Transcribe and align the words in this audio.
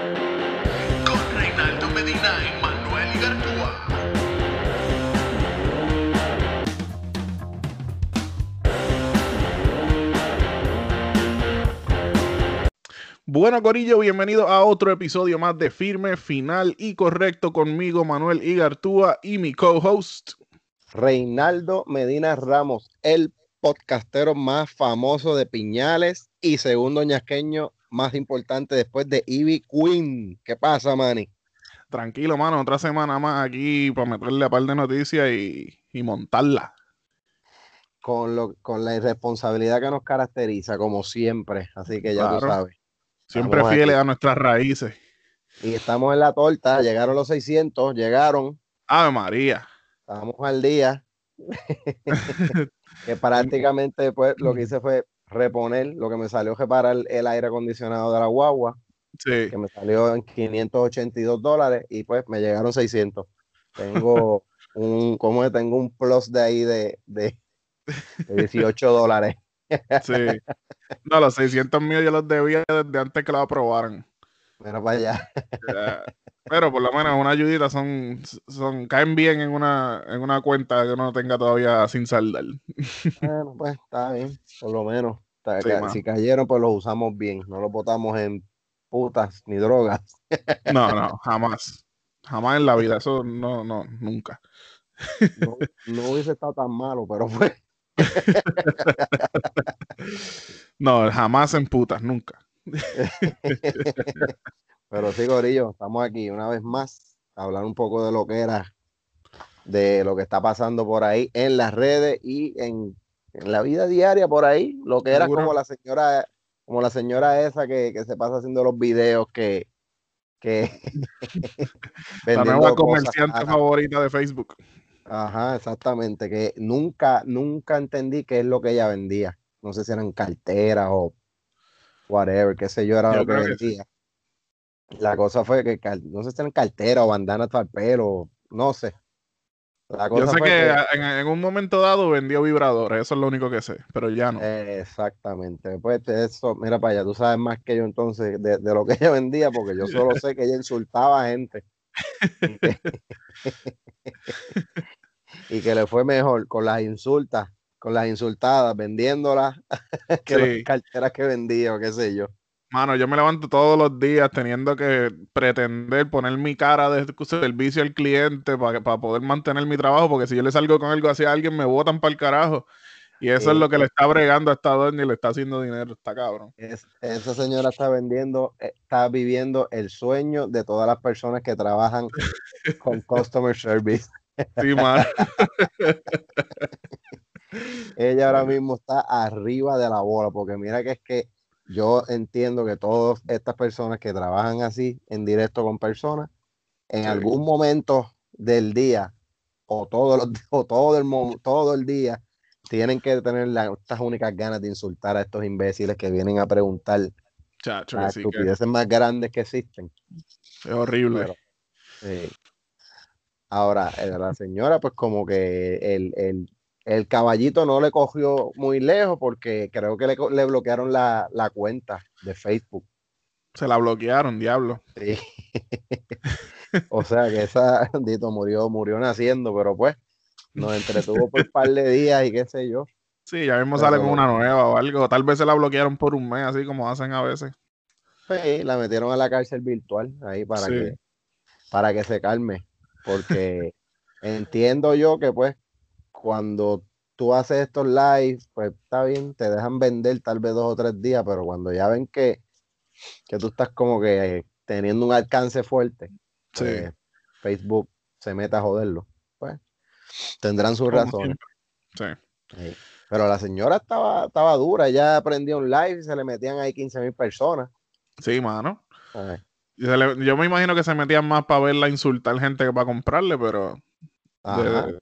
Bueno, 13.33 13.63
Corillo, 13.63 13.99
bienvenido 13.99 14.49
a 14.49 14.65
otro 14.65 14.91
episodio 14.91 15.39
más 15.39 15.57
de 15.57 15.71
Firme, 15.71 16.17
Final 16.17 16.75
y 16.77 16.95
Correcto 16.95 17.53
conmigo, 17.53 18.03
Manuel 18.03 18.43
Igartúa 18.43 19.19
y 19.23 19.37
mi 19.37 19.53
co-host. 19.53 20.31
Reinaldo 20.91 21.85
Medina 21.87 22.35
Ramos, 22.35 22.89
el 23.03 23.31
podcastero 23.61 24.35
más 24.35 24.69
famoso 24.69 25.37
de 25.37 25.45
Piñales 25.45 26.29
y 26.41 26.57
segundo 26.57 27.03
ñasqueño 27.03 27.71
más 27.89 28.15
importante 28.15 28.75
después 28.75 29.07
de 29.07 29.23
Ivy 29.25 29.63
Queen. 29.71 30.37
¿Qué 30.43 30.57
pasa, 30.57 30.97
Manny? 30.97 31.29
Tranquilo, 31.91 32.37
mano, 32.37 32.61
otra 32.61 32.79
semana 32.79 33.19
más 33.19 33.45
aquí 33.45 33.91
para 33.91 34.09
meterle 34.09 34.45
a 34.45 34.49
par 34.49 34.63
de 34.63 34.73
noticias 34.75 35.29
y, 35.29 35.67
y 35.91 36.03
montarla. 36.03 36.73
Con, 38.01 38.35
lo, 38.35 38.55
con 38.61 38.83
la 38.83 38.95
irresponsabilidad 38.95 39.79
que 39.79 39.91
nos 39.91 40.01
caracteriza, 40.03 40.77
como 40.77 41.03
siempre. 41.03 41.69
Así 41.75 42.01
que 42.01 42.15
ya 42.15 42.21
Claro. 42.23 42.39
tú 42.39 42.47
sabes. 42.47 42.77
Siempre 43.27 43.59
Estamos 43.59 43.75
fieles 43.75 43.95
aquí. 43.95 44.01
a 44.01 44.03
nuestras 44.05 44.37
raíces. 44.37 44.95
Y 45.61 45.73
estamos 45.75 46.13
en 46.13 46.19
la 46.21 46.33
torta, 46.33 46.81
llegaron 46.81 47.15
los 47.15 47.27
600, 47.27 47.93
llegaron, 47.93 48.59
Ave 48.87 49.11
María. 49.11 49.67
estamos 49.99 50.35
al 50.39 50.61
día. 50.61 51.05
que 53.05 53.15
prácticamente 53.15 54.11
pues 54.13 54.35
lo 54.37 54.53
que 54.53 54.63
hice 54.63 54.79
fue 54.79 55.03
reponer, 55.27 55.87
lo 55.95 56.09
que 56.09 56.17
me 56.17 56.29
salió 56.29 56.55
reparar 56.55 56.97
el 57.09 57.27
aire 57.27 57.47
acondicionado 57.47 58.13
de 58.13 58.19
la 58.19 58.25
guagua, 58.27 58.77
Sí. 59.19 59.49
que 59.49 59.57
me 59.57 59.67
salió 59.67 60.13
en 60.15 60.21
582 60.23 61.41
dólares 61.41 61.85
y 61.89 62.03
pues 62.03 62.23
me 62.27 62.39
llegaron 62.39 62.71
600. 62.73 63.25
Tengo 63.75 64.43
un, 64.75 65.17
¿cómo 65.17 65.43
es? 65.43 65.51
Tengo 65.51 65.77
un 65.77 65.91
plus 65.95 66.31
de 66.31 66.41
ahí 66.41 66.61
de, 66.61 66.99
de, 67.05 67.37
de 68.27 68.35
18 68.35 68.91
dólares. 68.91 69.35
Sí. 70.03 70.13
No, 71.09 71.19
los 71.19 71.35
600 71.35 71.81
míos 71.81 72.03
yo 72.03 72.11
los 72.11 72.27
debía 72.27 72.63
desde 72.67 72.99
antes 72.99 73.23
que 73.23 73.31
lo 73.31 73.39
aprobaran. 73.39 74.05
Mira 74.59 74.83
para 74.83 74.97
allá. 74.97 75.29
Pero 76.43 76.71
por 76.71 76.81
lo 76.81 76.91
menos 76.91 77.19
una 77.19 77.29
ayudita 77.31 77.69
son, 77.69 78.19
son 78.47 78.87
caen 78.87 79.15
bien 79.15 79.39
en 79.41 79.51
una, 79.51 80.03
en 80.07 80.21
una 80.21 80.41
cuenta 80.41 80.83
que 80.83 80.93
uno 80.93 81.13
tenga 81.13 81.37
todavía 81.37 81.87
sin 81.87 82.05
saldar. 82.07 82.43
Bueno, 83.21 83.55
pues 83.57 83.73
está 83.75 84.11
bien, 84.13 84.37
por 84.59 84.71
lo 84.71 84.83
menos. 84.83 85.17
Está- 85.37 85.61
Sí, 85.61 85.69
ca- 85.69 85.79
mano. 85.81 85.93
si 85.93 86.03
cayeron, 86.03 86.45
pues 86.47 86.61
los 86.61 86.71
usamos 86.75 87.17
bien. 87.17 87.41
No 87.47 87.61
los 87.61 87.71
botamos 87.71 88.19
en 88.19 88.43
putas 88.91 89.41
ni 89.47 89.55
drogas. 89.55 90.01
No, 90.73 90.91
no, 90.93 91.17
jamás. 91.23 91.83
Jamás 92.23 92.57
en 92.57 92.67
la 92.67 92.75
vida. 92.75 92.97
Eso 92.97 93.23
no, 93.23 93.63
no, 93.63 93.83
nunca. 93.99 94.39
No, 95.39 95.57
no 95.87 96.09
hubiese 96.11 96.33
estado 96.33 96.53
tan 96.53 96.69
malo, 96.69 97.07
pero 97.09 97.27
pues. 97.27 97.53
No, 100.79 101.11
jamás 101.11 101.53
en 101.53 101.67
putas, 101.67 102.01
nunca. 102.01 102.39
Pero 104.89 105.11
sí, 105.13 105.25
Gorillo, 105.25 105.71
estamos 105.71 106.03
aquí 106.03 106.29
una 106.29 106.49
vez 106.49 106.61
más 106.61 107.15
a 107.35 107.43
hablar 107.43 107.63
un 107.65 107.75
poco 107.75 108.05
de 108.05 108.11
lo 108.11 108.25
que 108.25 108.39
era, 108.39 108.73
de 109.63 110.03
lo 110.03 110.15
que 110.15 110.23
está 110.23 110.41
pasando 110.41 110.85
por 110.85 111.03
ahí 111.03 111.29
en 111.33 111.57
las 111.57 111.73
redes 111.73 112.19
y 112.23 112.59
en, 112.61 112.97
en 113.33 113.51
la 113.51 113.61
vida 113.61 113.87
diaria 113.87 114.27
por 114.27 114.43
ahí, 114.43 114.79
lo 114.83 115.01
que 115.01 115.11
era 115.11 115.25
Seguro. 115.25 115.43
como 115.43 115.53
la 115.53 115.63
señora, 115.63 116.27
como 116.71 116.81
la 116.81 116.89
señora 116.89 117.45
esa 117.45 117.67
que, 117.67 117.91
que 117.91 118.05
se 118.05 118.15
pasa 118.15 118.37
haciendo 118.37 118.63
los 118.63 118.79
videos 118.79 119.27
que, 119.33 119.67
que 120.39 120.71
La 122.25 122.45
nueva 122.45 122.73
comerciante 122.75 123.45
favorita 123.45 124.01
de 124.01 124.09
Facebook. 124.09 124.55
Ajá, 125.03 125.57
exactamente, 125.57 126.29
que 126.29 126.53
nunca, 126.55 127.23
nunca 127.25 127.75
entendí 127.75 128.23
qué 128.23 128.39
es 128.39 128.45
lo 128.45 128.61
que 128.61 128.69
ella 128.69 128.87
vendía. 128.87 129.37
No 129.61 129.73
sé 129.73 129.83
si 129.83 129.91
eran 129.91 130.13
carteras 130.13 130.87
o 130.91 131.13
whatever, 132.07 132.55
qué 132.55 132.69
sé 132.69 132.87
yo, 132.87 132.97
era 132.97 133.11
Yo 133.15 133.17
lo 133.17 133.25
que 133.25 133.33
vendía. 133.33 133.85
La 134.91 135.17
cosa 135.17 135.43
fue 135.43 135.65
que, 135.65 135.77
no 136.03 136.23
sé 136.23 136.31
si 136.31 136.39
eran 136.39 136.51
carteras 136.51 137.03
o 137.03 137.07
bandanas 137.09 137.49
para 137.49 137.63
el 137.63 137.69
pelo, 137.69 138.29
no 138.49 138.71
sé. 138.71 138.93
Yo 140.15 140.27
sé 140.27 140.37
que 140.41 140.43
que- 140.43 140.75
en, 140.93 141.03
en 141.03 141.27
un 141.27 141.39
momento 141.39 141.81
dado 141.81 142.09
vendió 142.09 142.41
vibradores, 142.41 143.01
eso 143.01 143.15
es 143.15 143.21
lo 143.21 143.27
único 143.27 143.49
que 143.49 143.61
sé, 143.61 143.77
pero 143.93 144.09
ya 144.09 144.31
no. 144.31 144.41
exactamente, 144.41 145.79
pues 145.79 146.07
eso, 146.07 146.55
mira 146.55 146.79
para 146.79 146.93
allá, 146.93 147.03
tú 147.03 147.13
sabes 147.13 147.37
más 147.39 147.59
que 147.63 147.75
yo 147.75 147.83
entonces 147.83 148.41
de, 148.41 148.57
de 148.57 148.73
lo 148.73 148.85
que 148.85 148.93
ella 148.93 149.11
vendía, 149.11 149.51
porque 149.51 149.77
yo 149.77 149.87
solo 149.87 150.15
sé 150.15 150.35
que 150.35 150.43
ella 150.43 150.55
insultaba 150.55 151.23
a 151.25 151.29
gente. 151.29 151.63
Y 152.45 152.59
que, 152.59 152.79
y 155.49 155.61
que 155.61 155.75
le 155.75 155.87
fue 155.87 156.05
mejor 156.05 156.47
con 156.47 156.65
las 156.65 156.81
insultas, 156.81 157.49
con 157.79 157.93
las 157.93 158.07
insultadas, 158.07 158.75
vendiéndolas 158.75 159.59
que 160.25 160.35
Sí. 160.35 160.39
las 160.39 160.63
carteras 160.63 161.11
que 161.11 161.23
vendía 161.23 161.73
o 161.75 161.79
qué 161.79 161.91
sé 161.93 162.15
yo. 162.15 162.27
Mano, 162.71 162.95
yo 162.95 163.05
me 163.05 163.17
levanto 163.17 163.49
todos 163.49 163.77
los 163.77 163.99
días 163.99 164.31
teniendo 164.31 164.77
que 164.77 165.13
pretender 165.33 166.09
poner 166.09 166.37
mi 166.37 166.55
cara 166.55 166.89
de 166.89 167.05
servicio 167.25 167.81
al 167.81 167.93
cliente 167.93 168.57
para, 168.57 168.81
poder 168.81 169.21
mantener 169.21 169.65
mi 169.65 169.75
trabajo, 169.75 170.07
porque 170.07 170.25
si 170.25 170.37
yo 170.37 170.41
le 170.41 170.53
salgo 170.53 170.79
con 170.79 170.89
algo 170.89 171.09
así 171.09 171.25
a 171.25 171.33
alguien, 171.33 171.57
me 171.57 171.65
botan 171.65 171.99
para 171.99 172.13
el 172.13 172.17
carajo. 172.17 172.65
Y 173.19 173.29
eso 173.29 173.51
es 173.51 173.57
lo 173.57 173.67
que 173.67 173.77
le 173.77 173.85
está 173.85 174.07
bregando 174.07 174.51
a 174.51 174.53
esta 174.53 174.69
doña 174.69 175.03
y 175.03 175.07
le 175.07 175.15
está 175.15 175.27
haciendo 175.27 175.61
dinero, 175.61 175.93
está 175.93 176.15
cabrón. 176.15 176.53
Es- 176.55 176.87
esa 177.01 177.33
señora 177.33 177.69
está 177.69 177.89
vendiendo, 177.89 178.55
eh, 178.59 178.71
está 178.81 179.09
viviendo 179.09 179.67
el 179.71 179.89
sueño 179.89 180.47
de 180.47 180.63
todas 180.63 180.87
las 180.87 181.01
personas 181.01 181.41
que 181.41 181.57
trabajan 181.57 182.07
con 182.79 183.01
customer 183.01 183.55
service. 183.55 184.09
Sí, 184.61 184.75
mano. 184.75 185.03
Ella 187.97 188.27
ahora 188.27 188.45
mismo 188.45 188.75
está 188.75 189.01
arriba 189.01 189.77
de 189.77 189.89
la 189.89 189.99
bola, 189.99 190.31
porque 190.31 190.55
mira 190.55 190.81
que 190.83 190.91
es 190.91 191.01
que 191.03 191.27
yo 191.67 192.03
entiendo 192.07 192.65
que 192.65 192.77
todas 192.77 193.21
estas 193.27 193.55
personas 193.55 193.99
que 193.99 194.13
trabajan 194.13 194.61
así 194.61 194.99
en 195.07 195.25
directo 195.25 195.63
con 195.63 195.79
personas, 195.79 196.29
en 196.89 197.03
Sí. 197.03 197.09
algún 197.09 197.45
momento 197.45 198.13
del 198.33 198.73
día 198.73 199.13
o, 199.65 199.87
todos 199.87 200.17
los, 200.17 200.29
o 200.49 200.65
todo, 200.65 200.97
el, 200.97 201.39
todo 201.41 201.73
el 201.73 201.85
día 201.85 202.21
tienen 202.69 202.99
que 202.99 203.21
tener 203.21 203.47
la- 203.47 203.73
estas 203.79 203.99
únicas 203.99 204.35
ganas 204.35 204.61
de 204.61 204.67
insultar 204.67 205.17
a 205.17 205.21
estos 205.21 205.43
imbéciles 205.45 205.95
que 205.97 206.11
vienen 206.11 206.39
a 206.39 206.47
preguntar 206.47 207.01
Chacho, 207.63 207.97
las 207.97 208.13
que 208.13 208.21
estupideces 208.21 208.67
más 208.67 208.87
grandes 208.87 209.31
que 209.31 209.41
existen. 209.41 209.91
es 210.65 210.71
horrible. 210.71 211.27
Pero. 212.01 212.29
Ahora, 213.49 213.91
eh, 213.97 214.07
la 214.17 214.33
señora, 214.33 214.79
pues 214.79 214.93
como 214.93 215.25
que 215.25 215.75
el, 215.75 216.13
el, 216.15 216.49
el 216.85 217.07
caballito 217.07 217.65
no 217.65 217.79
le 217.81 217.91
cogió 217.91 218.51
muy 218.55 218.79
lejos 218.79 219.17
porque 219.19 219.69
creo 219.71 219.97
que 219.97 220.07
le, 220.07 220.45
bloquearon 220.45 220.91
la, 220.91 221.27
la 221.31 221.49
cuenta 221.49 221.99
de 222.23 222.33
Facebook. 222.33 222.85
Se 223.53 223.67
la 223.67 223.77
bloquearon, 223.77 224.39
diablo. 224.39 224.81
Sí. 224.95 225.17
O 226.89 227.03
sea 227.03 227.27
que 227.29 227.43
esa 227.43 227.89
Dito 228.01 228.31
murió, 228.31 228.69
murió 228.69 228.97
naciendo, 228.97 229.53
pero 229.53 229.75
pues 229.75 229.97
nos 230.53 230.73
entretuvo 230.73 231.29
por 231.29 231.41
un 231.41 231.51
par 231.51 231.69
de 231.69 231.89
días 231.89 232.25
y 232.25 232.31
qué 232.31 232.45
sé 232.45 232.69
yo. 232.69 232.85
Sí, 233.25 233.45
ya 233.45 233.57
mismo 233.59 233.75
Pero- 233.75 233.87
sale 233.89 233.97
con 233.97 234.09
una 234.09 234.27
nueva 234.27 234.67
o 234.67 234.77
algo. 234.77 235.07
Tal 235.09 235.23
vez 235.23 235.37
se 235.37 235.45
la 235.45 235.53
bloquearon 235.53 235.97
por 235.97 236.15
un 236.15 236.29
mes, 236.29 236.45
así 236.45 236.65
como 236.65 236.89
hacen 236.89 237.11
a 237.11 237.21
veces. 237.21 237.51
Sí, 238.27 238.63
la 238.63 238.77
metieron 238.77 239.11
a 239.11 239.17
la 239.17 239.29
cárcel 239.29 239.59
virtual 239.61 240.13
ahí 240.21 240.45
para 240.45 240.61
Sí. 240.67 240.71
que 240.71 240.95
para 241.69 241.93
que 241.93 242.03
se 242.03 242.19
calme, 242.21 242.65
porque 243.05 243.73
entiendo 244.21 244.95
yo 244.95 245.19
que 245.19 245.31
pues 245.33 245.55
cuando 246.21 246.83
tú 247.15 247.33
haces 247.33 247.67
estos 247.67 247.87
lives, 247.87 248.47
pues 248.53 248.71
está 248.73 249.03
bien, 249.03 249.33
te 249.33 249.49
dejan 249.49 249.79
vender 249.79 250.19
tal 250.21 250.39
vez 250.39 250.53
dos 250.53 250.73
o 250.73 250.75
tres 250.75 251.01
días, 251.01 251.23
pero 251.25 251.43
cuando 251.43 251.73
ya 251.73 251.87
ven 251.87 252.07
que, 252.07 252.41
que 253.25 253.37
tú 253.37 253.47
estás 253.47 253.69
como 253.69 253.99
que 253.99 254.45
teniendo 254.65 255.05
un 255.05 255.13
alcance 255.13 255.63
fuerte, 255.63 256.09
Sí. 256.53 256.63
pues, 256.65 256.93
Facebook 257.41 257.89
se 258.19 258.33
mete 258.35 258.55
a 258.55 258.61
joderlo. 258.61 259.07
Pues 259.39 259.59
tendrán 260.39 260.75
sus 260.75 260.89
Como 260.89 261.03
razones. 261.03 261.37
Sí. 261.95 262.05
Sí. 262.55 262.75
Pero 263.09 263.27
la 263.27 263.39
señora 263.39 263.77
estaba, 263.77 264.25
estaba 264.27 264.53
dura, 264.55 264.87
ella 264.87 265.21
prendía 265.23 265.57
un 265.57 265.69
live 265.69 265.99
y 265.99 266.03
se 266.03 266.15
le 266.15 266.23
metían 266.23 266.59
ahí 266.59 266.73
15 266.73 266.99
mil 266.99 267.13
personas. 267.13 267.69
Sí, 268.19 268.39
mano. 268.41 268.83
Y 269.75 269.85
se 269.85 269.97
le- 269.97 270.23
yo 270.25 270.37
me 270.37 270.45
imagino 270.45 270.75
que 270.75 270.83
se 270.83 270.93
metían 270.93 271.27
más 271.27 271.45
para 271.45 271.61
verla 271.61 271.89
insultar 271.89 272.39
gente 272.39 272.63
que 272.65 272.71
para 272.73 272.85
comprarle, 272.85 273.37
pero 273.37 273.75
de, 274.43 274.99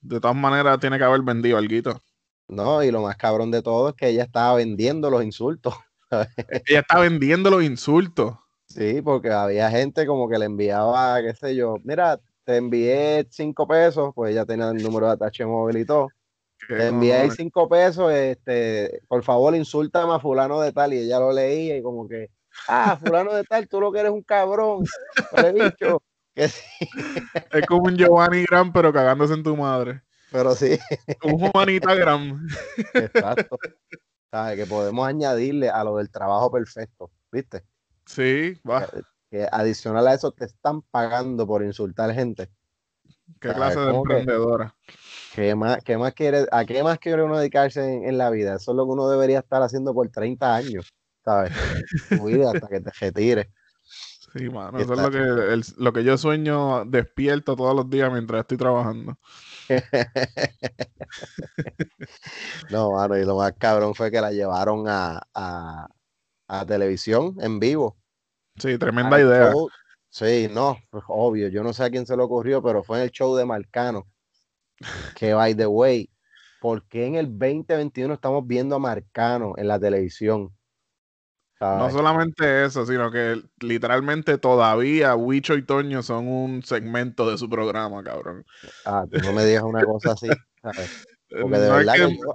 de 0.00 0.20
todas 0.20 0.36
maneras 0.36 0.78
tiene 0.78 0.98
que 0.98 1.04
haber 1.04 1.22
vendido 1.22 1.58
algo. 1.58 2.00
No, 2.48 2.82
y 2.82 2.90
lo 2.90 3.02
más 3.02 3.16
cabrón 3.16 3.50
de 3.50 3.62
todo 3.62 3.88
es 3.88 3.94
que 3.94 4.08
ella 4.08 4.22
estaba 4.22 4.56
vendiendo 4.56 5.10
los 5.10 5.24
insultos. 5.24 5.74
Ella 6.68 6.80
está 6.80 7.00
vendiendo 7.00 7.50
los 7.50 7.64
insultos. 7.64 8.36
Sí, 8.66 9.02
porque 9.02 9.30
había 9.30 9.68
gente 9.70 10.06
como 10.06 10.28
que 10.28 10.38
le 10.38 10.44
enviaba, 10.44 11.20
qué 11.20 11.34
sé 11.34 11.56
yo, 11.56 11.76
mira, 11.82 12.20
te 12.44 12.56
envié 12.56 13.26
cinco 13.30 13.66
pesos, 13.66 14.12
pues 14.14 14.32
ella 14.32 14.44
tenía 14.44 14.70
el 14.70 14.82
número 14.82 15.06
de 15.06 15.12
atache 15.14 15.44
móvil 15.44 15.78
y 15.78 15.84
todo. 15.84 16.08
Te 16.68 16.88
envié 16.88 17.14
ahí 17.14 17.30
cinco 17.30 17.68
pesos, 17.68 18.12
este, 18.12 19.02
por 19.08 19.22
favor, 19.22 19.54
insúltame 19.54 20.14
a 20.14 20.20
fulano 20.20 20.60
de 20.60 20.72
tal, 20.72 20.92
y 20.94 20.98
ella 20.98 21.18
lo 21.18 21.32
leía 21.32 21.76
y 21.76 21.82
como 21.82 22.08
que, 22.08 22.30
ah, 22.68 22.96
fulano 22.96 23.34
de 23.34 23.44
tal, 23.44 23.68
tú 23.68 23.80
lo 23.80 23.90
que 23.90 24.00
eres 24.00 24.12
un 24.12 24.22
cabrón, 24.22 24.84
bicho, 25.54 26.02
que 26.36 26.48
sí, 26.48 26.62
Es 27.50 27.66
como 27.66 27.84
un 27.84 27.96
Giovanni 27.96 28.44
Gran, 28.44 28.72
pero 28.72 28.92
cagándose 28.92 29.34
en 29.34 29.42
tu 29.42 29.56
madre. 29.56 30.02
pero 30.30 30.54
sí, 30.54 30.78
Un 31.24 31.38
Juanita 31.50 31.94
Gran. 31.94 32.46
exacto. 32.94 33.58
¿Sabes? 34.30 34.56
Que 34.58 34.66
podemos 34.66 35.06
añadirle 35.08 35.70
a 35.70 35.82
lo 35.82 35.96
del 35.96 36.10
trabajo 36.10 36.50
perfecto, 36.50 37.10
¿viste? 37.32 37.64
Sí, 38.04 38.60
va. 38.68 38.86
Que 39.30 39.48
adicional 39.50 40.06
a 40.06 40.14
eso 40.14 40.30
te 40.32 40.44
están 40.44 40.82
pagando 40.82 41.46
por 41.46 41.64
insultar 41.64 42.12
gente. 42.14 42.50
Qué 43.40 43.48
¿sabes? 43.48 43.56
clase 43.56 43.80
de 43.80 43.96
emprendedora. 43.96 44.76
¿Qué 45.34 45.54
más, 45.54 45.82
qué 45.84 45.96
más 45.98 46.14
quiere, 46.14 46.46
¿A 46.52 46.64
qué 46.64 46.82
más 46.82 46.98
quiere 46.98 47.22
uno 47.22 47.38
dedicarse 47.38 47.80
en, 47.84 48.04
en 48.04 48.18
la 48.18 48.30
vida? 48.30 48.56
Eso 48.56 48.70
es 48.72 48.76
lo 48.76 48.84
que 48.84 48.92
uno 48.92 49.08
debería 49.08 49.40
estar 49.40 49.62
haciendo 49.62 49.92
por 49.94 50.08
30 50.08 50.54
años, 50.54 50.92
¿sabes? 51.24 51.52
Tu 52.08 52.24
vida 52.24 52.50
hasta 52.52 52.68
que 52.68 52.80
te 52.80 52.90
retires. 53.00 53.46
Sí, 54.36 54.48
mano. 54.50 54.78
Eso 54.78 54.92
es 54.94 55.00
lo 55.00 55.10
que, 55.10 55.18
el- 55.18 55.64
lo 55.78 55.92
que 55.92 56.04
yo 56.04 56.18
sueño 56.18 56.84
despierto 56.84 57.56
todos 57.56 57.74
los 57.74 57.88
días 57.88 58.12
mientras 58.12 58.40
estoy 58.40 58.58
trabajando. 58.58 59.18
No, 62.70 62.92
mano, 62.92 63.16
y 63.16 63.24
lo 63.24 63.36
más 63.36 63.52
cabrón 63.58 63.94
fue 63.94 64.10
que 64.10 64.20
la 64.20 64.32
llevaron 64.32 64.88
a, 64.88 65.22
a, 65.34 65.88
a 66.48 66.66
televisión 66.66 67.36
en 67.40 67.58
vivo. 67.58 67.96
Sí, 68.56 68.78
tremenda 68.78 69.16
al 69.16 69.22
idea. 69.22 69.52
show. 69.52 69.68
Sí, 70.08 70.48
no, 70.52 70.78
pues, 70.90 71.04
obvio, 71.08 71.48
yo 71.48 71.62
no 71.62 71.72
sé 71.72 71.84
a 71.84 71.90
quién 71.90 72.06
se 72.06 72.16
le 72.16 72.22
ocurrió, 72.22 72.62
pero 72.62 72.82
fue 72.82 72.98
en 72.98 73.04
el 73.04 73.10
show 73.10 73.36
de 73.36 73.44
Marcano. 73.44 74.06
Que, 75.16 75.34
by 75.34 75.54
the 75.54 75.66
way, 75.66 76.10
¿por 76.60 76.86
qué 76.88 77.06
en 77.06 77.14
el 77.16 77.26
2021 77.38 78.14
estamos 78.14 78.46
viendo 78.46 78.76
a 78.76 78.78
Marcano 78.78 79.54
en 79.56 79.68
la 79.68 79.78
televisión? 79.78 80.50
No 81.60 81.90
solamente 81.90 82.64
eso, 82.64 82.84
sino 82.84 83.10
que 83.10 83.42
literalmente 83.60 84.36
todavía 84.38 85.14
Wicho 85.16 85.54
y 85.54 85.62
Toño 85.62 86.02
son 86.02 86.28
un 86.28 86.62
segmento 86.62 87.30
de 87.30 87.38
su 87.38 87.48
programa, 87.48 88.02
cabrón. 88.04 88.44
Ah, 88.84 89.04
tú 89.10 89.18
no 89.22 89.32
me 89.32 89.44
digas 89.44 89.62
una 89.62 89.82
cosa 89.84 90.12
así. 90.12 90.28
Porque 90.62 91.58
de 91.58 91.68
No 91.68 91.76
verdad 91.76 91.94
que- 91.94 92.06
que 92.08 92.16
yo 92.18 92.34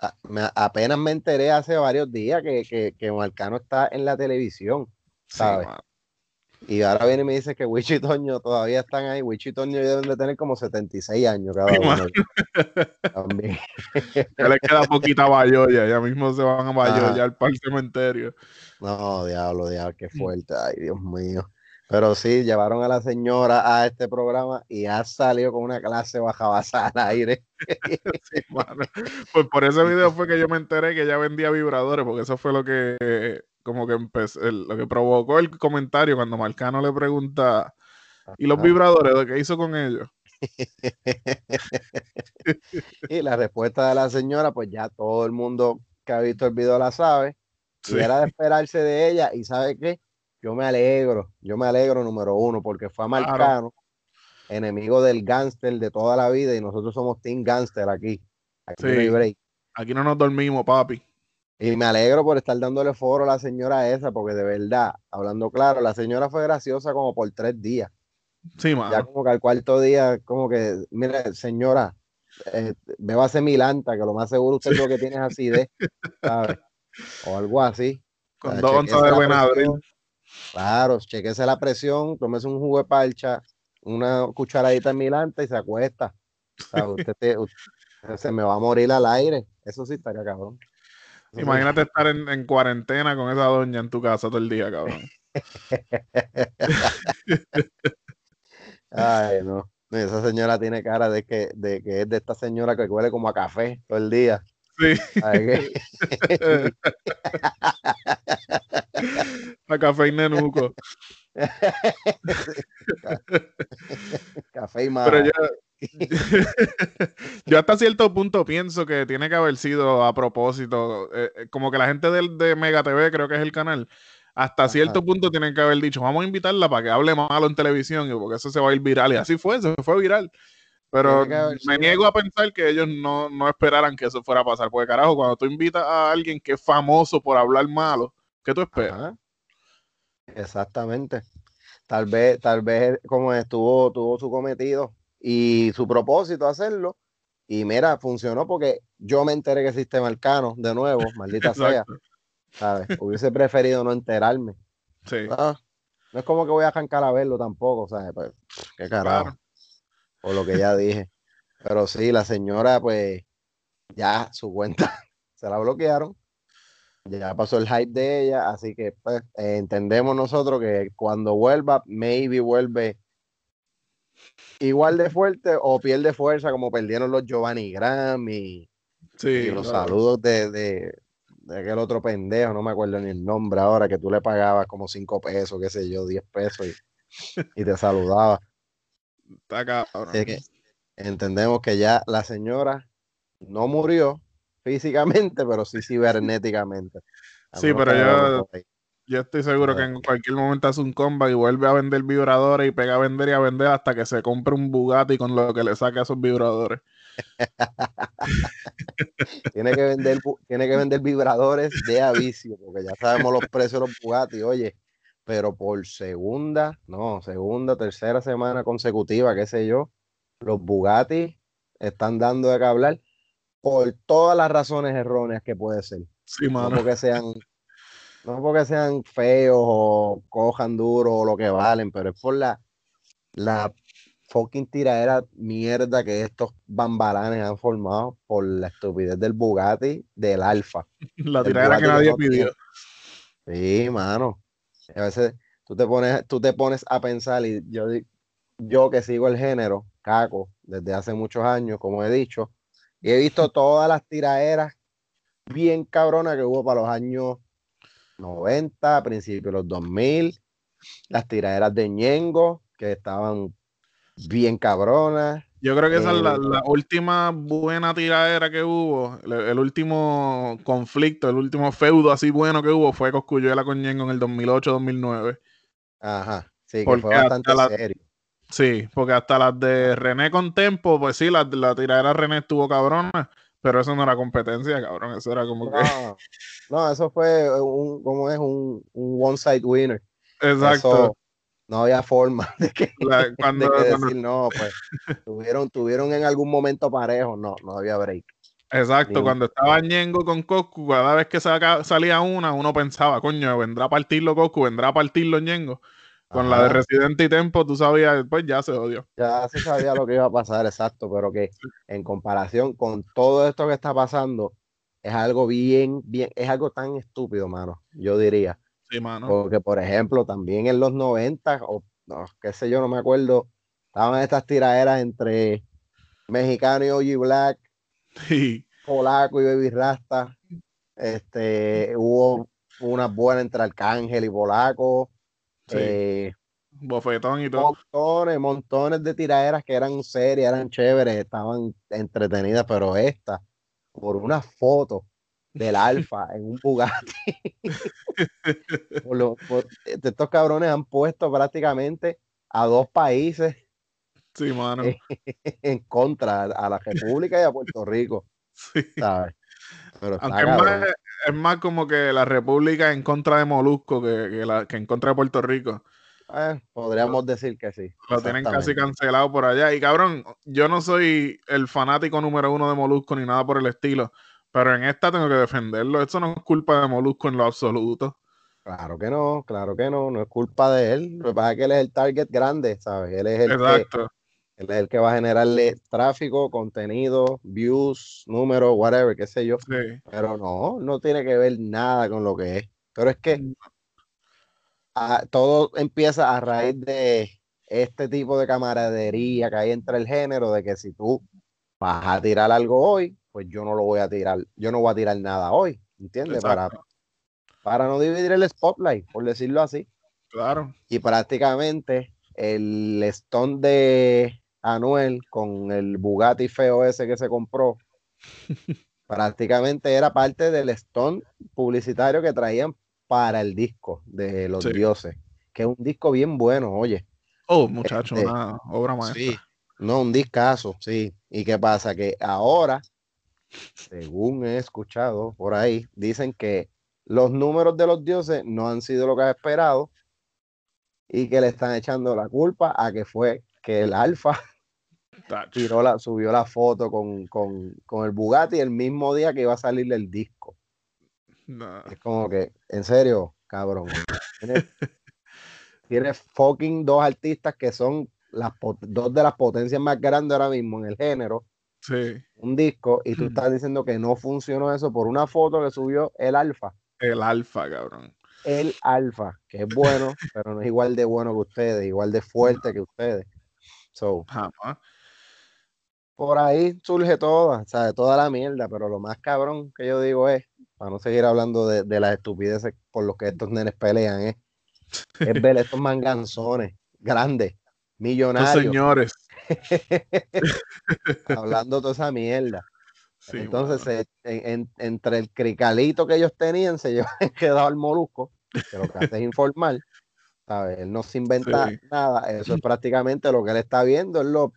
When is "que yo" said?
30.28-30.48, 198.52-199.20, 479.72-480.00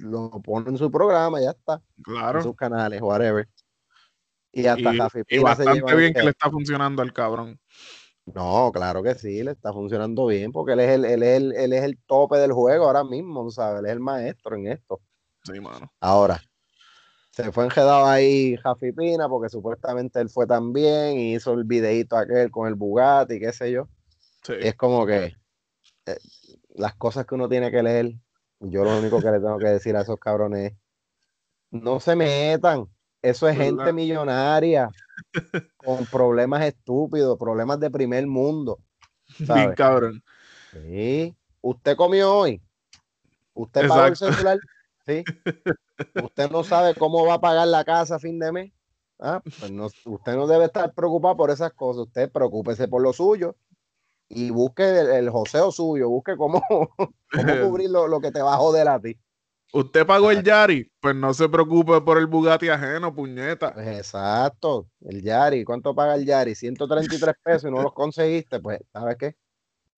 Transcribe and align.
lo 0.00 0.30
pone 0.42 0.70
en 0.70 0.78
su 0.78 0.90
programa, 0.90 1.40
ya 1.40 1.50
está. 1.50 1.82
Claro. 2.02 2.38
En 2.38 2.44
sus 2.44 2.56
canales, 2.56 3.00
whatever. 3.00 3.48
Y 4.52 4.66
hasta 4.66 4.92
y, 5.28 5.38
bastante 5.38 5.94
bien 5.94 6.12
que 6.12 6.22
le 6.22 6.30
está 6.30 6.50
funcionando 6.50 7.02
al 7.02 7.12
cabrón. 7.12 7.60
No, 8.26 8.70
claro 8.72 9.02
que 9.02 9.14
sí, 9.14 9.42
le 9.42 9.52
está 9.52 9.72
funcionando 9.72 10.26
bien 10.26 10.52
porque 10.52 10.72
él 10.72 10.80
es 10.80 10.90
el, 10.90 11.04
él 11.04 11.22
es 11.22 11.36
el, 11.36 11.52
él 11.52 11.72
es 11.72 11.82
el 11.82 11.98
tope 12.06 12.38
del 12.38 12.52
juego 12.52 12.86
ahora 12.86 13.04
mismo, 13.04 13.50
¿sabes? 13.50 13.80
Él 13.80 13.86
es 13.86 13.92
el 13.92 14.00
maestro 14.00 14.56
en 14.56 14.68
esto. 14.68 15.00
Sí, 15.44 15.58
mano. 15.60 15.92
Ahora, 16.00 16.40
se 17.30 17.52
fue 17.52 17.64
enjedado 17.64 18.06
ahí 18.06 18.56
Jafi 18.56 18.92
Pina 18.92 19.28
porque 19.28 19.48
supuestamente 19.48 20.20
él 20.20 20.28
fue 20.28 20.46
también 20.46 21.18
y 21.18 21.34
hizo 21.34 21.54
el 21.54 21.64
videito 21.64 22.16
aquel 22.16 22.50
con 22.50 22.68
el 22.68 22.74
Bugatti, 22.74 23.38
qué 23.38 23.52
sé 23.52 23.72
yo. 23.72 23.88
es 24.48 24.74
como 24.74 25.06
que 25.06 25.36
eh, 26.06 26.18
las 26.74 26.94
cosas 26.94 27.26
que 27.26 27.34
uno 27.34 27.48
tiene 27.48 27.70
que 27.70 27.82
leer, 27.82 28.14
yo 28.60 28.84
lo 28.84 28.98
único 28.98 29.20
que 29.20 29.30
le 29.30 29.40
tengo 29.40 29.58
que 29.58 29.68
decir 29.68 29.96
a 29.96 30.02
esos 30.02 30.18
cabrones 30.18 30.72
es, 30.72 30.78
no 31.70 32.00
se 32.00 32.14
metan, 32.14 32.86
eso 33.22 33.48
es 33.48 33.56
gente 33.56 33.92
millonaria 33.92 34.90
con 35.76 36.04
problemas 36.06 36.62
estúpidos, 36.62 37.38
problemas 37.38 37.80
de 37.80 37.90
primer 37.90 38.26
mundo. 38.26 38.78
Bien 39.38 39.74
cabrón. 39.74 40.22
Sí. 40.72 41.34
Usted 41.60 41.96
comió 41.96 42.34
hoy. 42.34 42.62
Usted 43.54 43.88
pagó 43.88 44.06
el 44.06 44.16
celular. 44.16 44.58
Sí. 45.06 45.24
Usted 46.24 46.50
no 46.50 46.64
sabe 46.64 46.94
cómo 46.94 47.24
va 47.26 47.34
a 47.34 47.40
pagar 47.40 47.68
la 47.68 47.84
casa 47.84 48.16
a 48.16 48.18
fin 48.18 48.38
de 48.38 48.52
mes. 48.52 48.72
Ah, 49.18 49.42
pues 49.42 49.70
no, 49.70 49.86
usted 50.06 50.34
no 50.34 50.46
debe 50.46 50.64
estar 50.64 50.94
preocupado 50.94 51.36
por 51.36 51.50
esas 51.50 51.72
cosas. 51.74 52.06
Usted 52.06 52.30
preocúpese 52.32 52.88
por 52.88 53.02
lo 53.02 53.12
suyo 53.12 53.54
y 54.30 54.50
busque 54.50 55.00
el, 55.00 55.28
joseo 55.28 55.70
suyo. 55.72 56.08
Busque 56.08 56.36
cómo, 56.36 56.62
cubrir 57.62 57.90
lo, 57.90 58.08
lo 58.08 58.20
que 58.20 58.30
te 58.30 58.40
va 58.40 58.54
a 58.54 58.58
joder 58.58 58.88
a 58.88 59.00
ti. 59.00 59.18
Usted 59.72 60.04
pagó 60.04 60.32
el 60.32 60.42
Yari, 60.42 60.90
pues 61.00 61.14
no 61.14 61.32
se 61.32 61.48
preocupe 61.48 62.00
por 62.00 62.18
el 62.18 62.26
Bugatti 62.26 62.68
ajeno, 62.68 63.14
puñeta. 63.14 63.72
Pues 63.72 63.86
exacto, 63.86 64.88
el 65.02 65.22
Yari. 65.22 65.64
¿Cuánto 65.64 65.94
paga 65.94 66.16
el 66.16 66.24
Yari? 66.24 66.54
133 66.54 67.34
pesos 67.44 67.70
y 67.70 67.74
no 67.74 67.82
los 67.82 67.92
conseguiste. 67.92 68.58
Pues, 68.58 68.80
¿sabes 68.92 69.16
qué? 69.16 69.36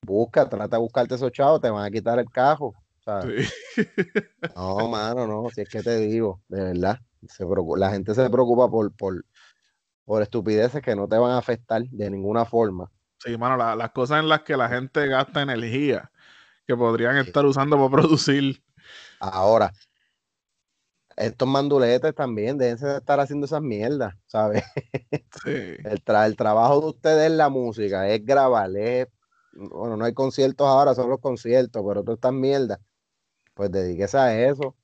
Busca, 0.04 0.48
trata 0.48 0.76
de 0.76 0.82
buscarte 0.82 1.14
esos 1.14 1.32
chavos, 1.32 1.60
te 1.60 1.70
van 1.70 1.84
a 1.84 1.90
quitar 1.90 2.18
el 2.18 2.28
cajo. 2.28 2.74
No, 4.54 4.88
mano, 4.88 5.26
no, 5.26 5.48
si 5.50 5.62
es 5.62 5.68
que 5.68 5.82
te 5.82 5.96
digo, 5.96 6.40
de 6.48 6.62
verdad. 6.62 6.98
Se 7.28 7.44
la 7.76 7.90
gente 7.90 8.14
se 8.14 8.28
preocupa 8.30 8.68
por, 8.68 8.94
por, 8.94 9.24
por 10.04 10.22
estupideces 10.22 10.82
que 10.82 10.96
no 10.96 11.08
te 11.08 11.16
van 11.16 11.32
a 11.32 11.38
afectar 11.38 11.82
de 11.82 12.10
ninguna 12.10 12.44
forma. 12.44 12.90
Sí, 13.22 13.36
mano, 13.36 13.56
las 13.56 13.90
cosas 13.92 14.20
en 14.20 14.28
las 14.28 14.42
que 14.42 14.56
la 14.56 14.68
gente 14.68 15.06
gasta 15.06 15.42
energía 15.42 16.10
que 16.66 16.76
podrían 16.76 17.16
estar 17.16 17.44
usando 17.44 17.76
para 17.76 17.90
producir 18.02 18.62
Ahora, 19.20 19.72
estos 21.16 21.46
manduletes 21.46 22.14
también 22.14 22.58
deben 22.58 22.76
de 22.76 22.96
estar 22.96 23.20
haciendo 23.20 23.46
esas 23.46 23.62
mierdas, 23.62 24.14
¿sabes? 24.26 24.64
Sí. 25.44 25.50
El, 25.50 26.02
el, 26.06 26.36
trabajo 26.36 26.80
de 26.80 26.86
ustedes 26.88 27.30
es 27.30 27.36
la 27.36 27.48
música, 27.48 28.08
es 28.08 28.24
grabar, 28.24 28.70
es, 28.76 29.08
bueno, 29.52 29.96
no 29.96 30.04
hay 30.04 30.14
conciertos 30.14 30.66
ahora, 30.66 30.94
son 30.94 31.10
los 31.10 31.20
conciertos, 31.20 31.82
pero 31.86 32.02
todas 32.02 32.16
estas 32.18 32.32
mierdas, 32.32 32.78
pues 33.54 33.70
dedíquese 33.70 34.18
a 34.18 34.48
eso. 34.48 34.76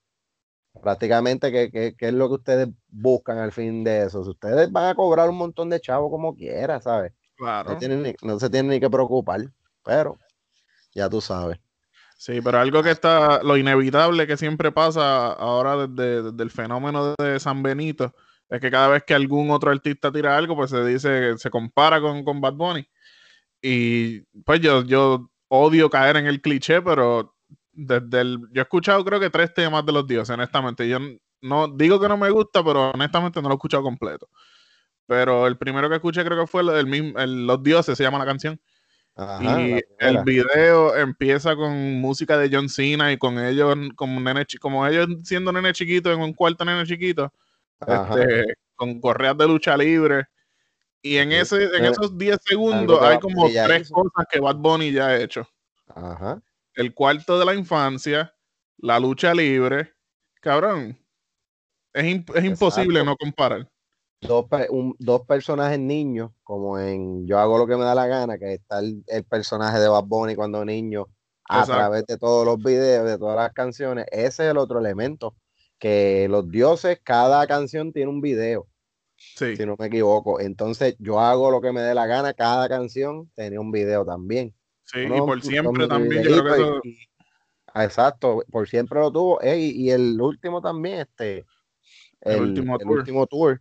Prácticamente, 0.82 1.50
¿qué, 1.52 1.94
es 1.98 2.12
lo 2.14 2.28
que 2.28 2.34
ustedes 2.34 2.68
buscan 2.88 3.38
al 3.38 3.52
fin 3.52 3.84
de 3.84 4.04
eso? 4.04 4.24
Si 4.24 4.30
ustedes 4.30 4.70
van 4.70 4.86
a 4.86 4.94
cobrar 4.94 5.28
un 5.28 5.36
montón 5.38 5.70
de 5.70 5.80
chavos 5.80 6.10
como 6.10 6.34
quiera, 6.34 6.80
¿sabes? 6.80 7.12
Claro. 7.38 7.70
No, 7.70 7.76
no 8.22 8.38
se 8.40 8.50
tienen 8.50 8.68
ni 8.68 8.80
que 8.80 8.90
preocupar, 8.90 9.40
pero 9.84 10.18
ya 10.92 11.08
tú 11.08 11.20
sabes. 11.20 11.58
Sí, 12.16 12.40
pero 12.42 12.58
algo 12.58 12.82
que 12.82 12.90
está, 12.90 13.44
lo 13.44 13.56
inevitable 13.56 14.26
que 14.26 14.36
siempre 14.36 14.72
pasa 14.72 15.32
ahora 15.32 15.86
desde, 15.86 16.42
el 16.42 16.50
fenómeno 16.50 17.14
de 17.16 17.38
San 17.38 17.62
Benito, 17.62 18.12
es 18.48 18.60
que 18.60 18.72
cada 18.72 18.88
vez 18.88 19.04
que 19.04 19.14
algún 19.14 19.52
otro 19.52 19.70
artista 19.70 20.10
tira 20.10 20.36
algo, 20.36 20.56
pues 20.56 20.70
se 20.70 20.84
dice, 20.84 21.38
se 21.38 21.48
compara 21.48 22.00
con, 22.00 22.24
con 22.24 22.40
Bad 22.40 22.54
Bunny. 22.54 22.88
Y 23.62 24.22
pues 24.44 24.60
yo, 24.60 24.82
yo 24.82 25.30
odio 25.46 25.88
caer 25.90 26.16
en 26.16 26.26
el 26.26 26.40
cliché, 26.42 26.82
pero 26.82 27.36
desde 27.72 28.20
el, 28.20 28.38
yo 28.52 28.62
he 28.62 28.64
escuchado 28.64 29.04
creo 29.04 29.20
que 29.20 29.30
tres 29.30 29.54
temas 29.54 29.86
de 29.86 29.92
los 29.92 30.04
dioses, 30.04 30.34
honestamente. 30.34 30.88
Yo 30.88 30.98
no 31.40 31.68
digo 31.68 32.00
que 32.00 32.08
no 32.08 32.16
me 32.16 32.30
gusta, 32.30 32.64
pero 32.64 32.90
honestamente 32.90 33.40
no 33.40 33.48
lo 33.48 33.54
he 33.54 33.58
escuchado 33.58 33.84
completo. 33.84 34.28
Pero 35.08 35.46
el 35.46 35.56
primero 35.56 35.88
que 35.88 35.94
escuché 35.94 36.22
creo 36.22 36.38
que 36.38 36.46
fue 36.46 36.60
el, 36.78 36.86
mismo, 36.86 37.18
Los 37.18 37.62
Dioses, 37.62 37.96
se 37.96 38.04
llama 38.04 38.18
la 38.18 38.26
canción. 38.26 38.60
Y 39.40 39.82
el 39.98 40.22
video 40.22 40.94
empieza 40.94 41.56
con 41.56 41.98
música 41.98 42.36
de 42.36 42.50
John 42.52 42.68
Cena 42.68 43.10
y 43.10 43.16
con 43.16 43.38
ellos, 43.38 43.74
como, 43.96 44.20
nene, 44.20 44.46
como 44.60 44.86
ellos 44.86 45.08
siendo 45.24 45.50
nene 45.50 45.72
chiquito 45.72 46.12
en 46.12 46.20
un 46.20 46.34
cuarto 46.34 46.62
nene 46.62 46.84
chiquito, 46.84 47.32
este, 47.80 48.58
con 48.76 49.00
correas 49.00 49.36
de 49.38 49.48
lucha 49.48 49.78
libre. 49.78 50.26
Y 51.00 51.16
en, 51.16 51.32
ese, 51.32 51.64
en 51.74 51.86
esos 51.86 52.16
10 52.18 52.38
segundos 52.44 53.00
hay 53.00 53.18
como 53.18 53.48
tres 53.48 53.90
cosas 53.90 54.26
que 54.30 54.40
Bad 54.40 54.56
Bunny 54.56 54.92
ya 54.92 55.06
ha 55.06 55.16
hecho. 55.16 55.48
El 56.74 56.92
cuarto 56.92 57.38
de 57.38 57.46
la 57.46 57.54
infancia, 57.54 58.34
la 58.76 59.00
lucha 59.00 59.32
libre. 59.32 59.94
Cabrón, 60.42 60.98
es, 61.94 62.20
es 62.34 62.44
imposible 62.44 63.02
no 63.02 63.16
comparar 63.16 63.66
dos, 64.20 64.46
dos 64.98 65.22
personajes 65.26 65.78
niños, 65.78 66.30
como 66.42 66.78
en 66.78 67.26
Yo 67.26 67.38
hago 67.38 67.58
lo 67.58 67.66
que 67.66 67.76
me 67.76 67.84
da 67.84 67.94
la 67.94 68.06
gana, 68.06 68.38
que 68.38 68.54
está 68.54 68.80
el, 68.80 69.04
personaje 69.28 69.78
de 69.78 69.88
Bad 69.88 70.04
Bunny 70.04 70.34
cuando 70.34 70.64
niño, 70.64 71.06
a 71.48 71.64
través 71.64 72.04
de 72.06 72.18
todos 72.18 72.44
los 72.44 72.62
videos, 72.62 73.06
de 73.06 73.18
todas 73.18 73.36
las 73.36 73.52
canciones. 73.52 74.06
Ese 74.10 74.44
es 74.44 74.50
el 74.50 74.58
otro 74.58 74.78
elemento, 74.78 75.34
que 75.78 76.26
los 76.28 76.50
dioses, 76.50 77.00
cada 77.02 77.46
canción 77.46 77.92
tiene 77.92 78.10
un 78.10 78.20
video. 78.20 78.66
Si 79.16 79.66
no 79.66 79.74
me 79.78 79.86
equivoco. 79.86 80.40
Entonces, 80.40 80.94
yo 81.00 81.18
hago 81.18 81.50
lo 81.50 81.60
que 81.60 81.72
me 81.72 81.80
dé 81.80 81.92
la 81.92 82.06
gana, 82.06 82.34
cada 82.34 82.68
canción 82.68 83.28
tenía 83.34 83.60
un 83.60 83.72
video 83.72 84.04
también. 84.04 84.54
Sí, 84.84 85.00
y 85.00 85.08
por 85.08 85.42
siempre 85.42 85.88
también. 85.88 86.24
exacto, 87.74 88.44
por 88.50 88.68
siempre 88.68 89.00
lo 89.00 89.10
tuvo. 89.10 89.40
y, 89.42 89.90
el 89.90 90.20
último 90.20 90.62
también, 90.62 91.00
este. 91.00 91.44
El, 92.20 92.42
último, 92.42 92.78
el 92.78 92.88
último 92.88 93.26
tour 93.26 93.60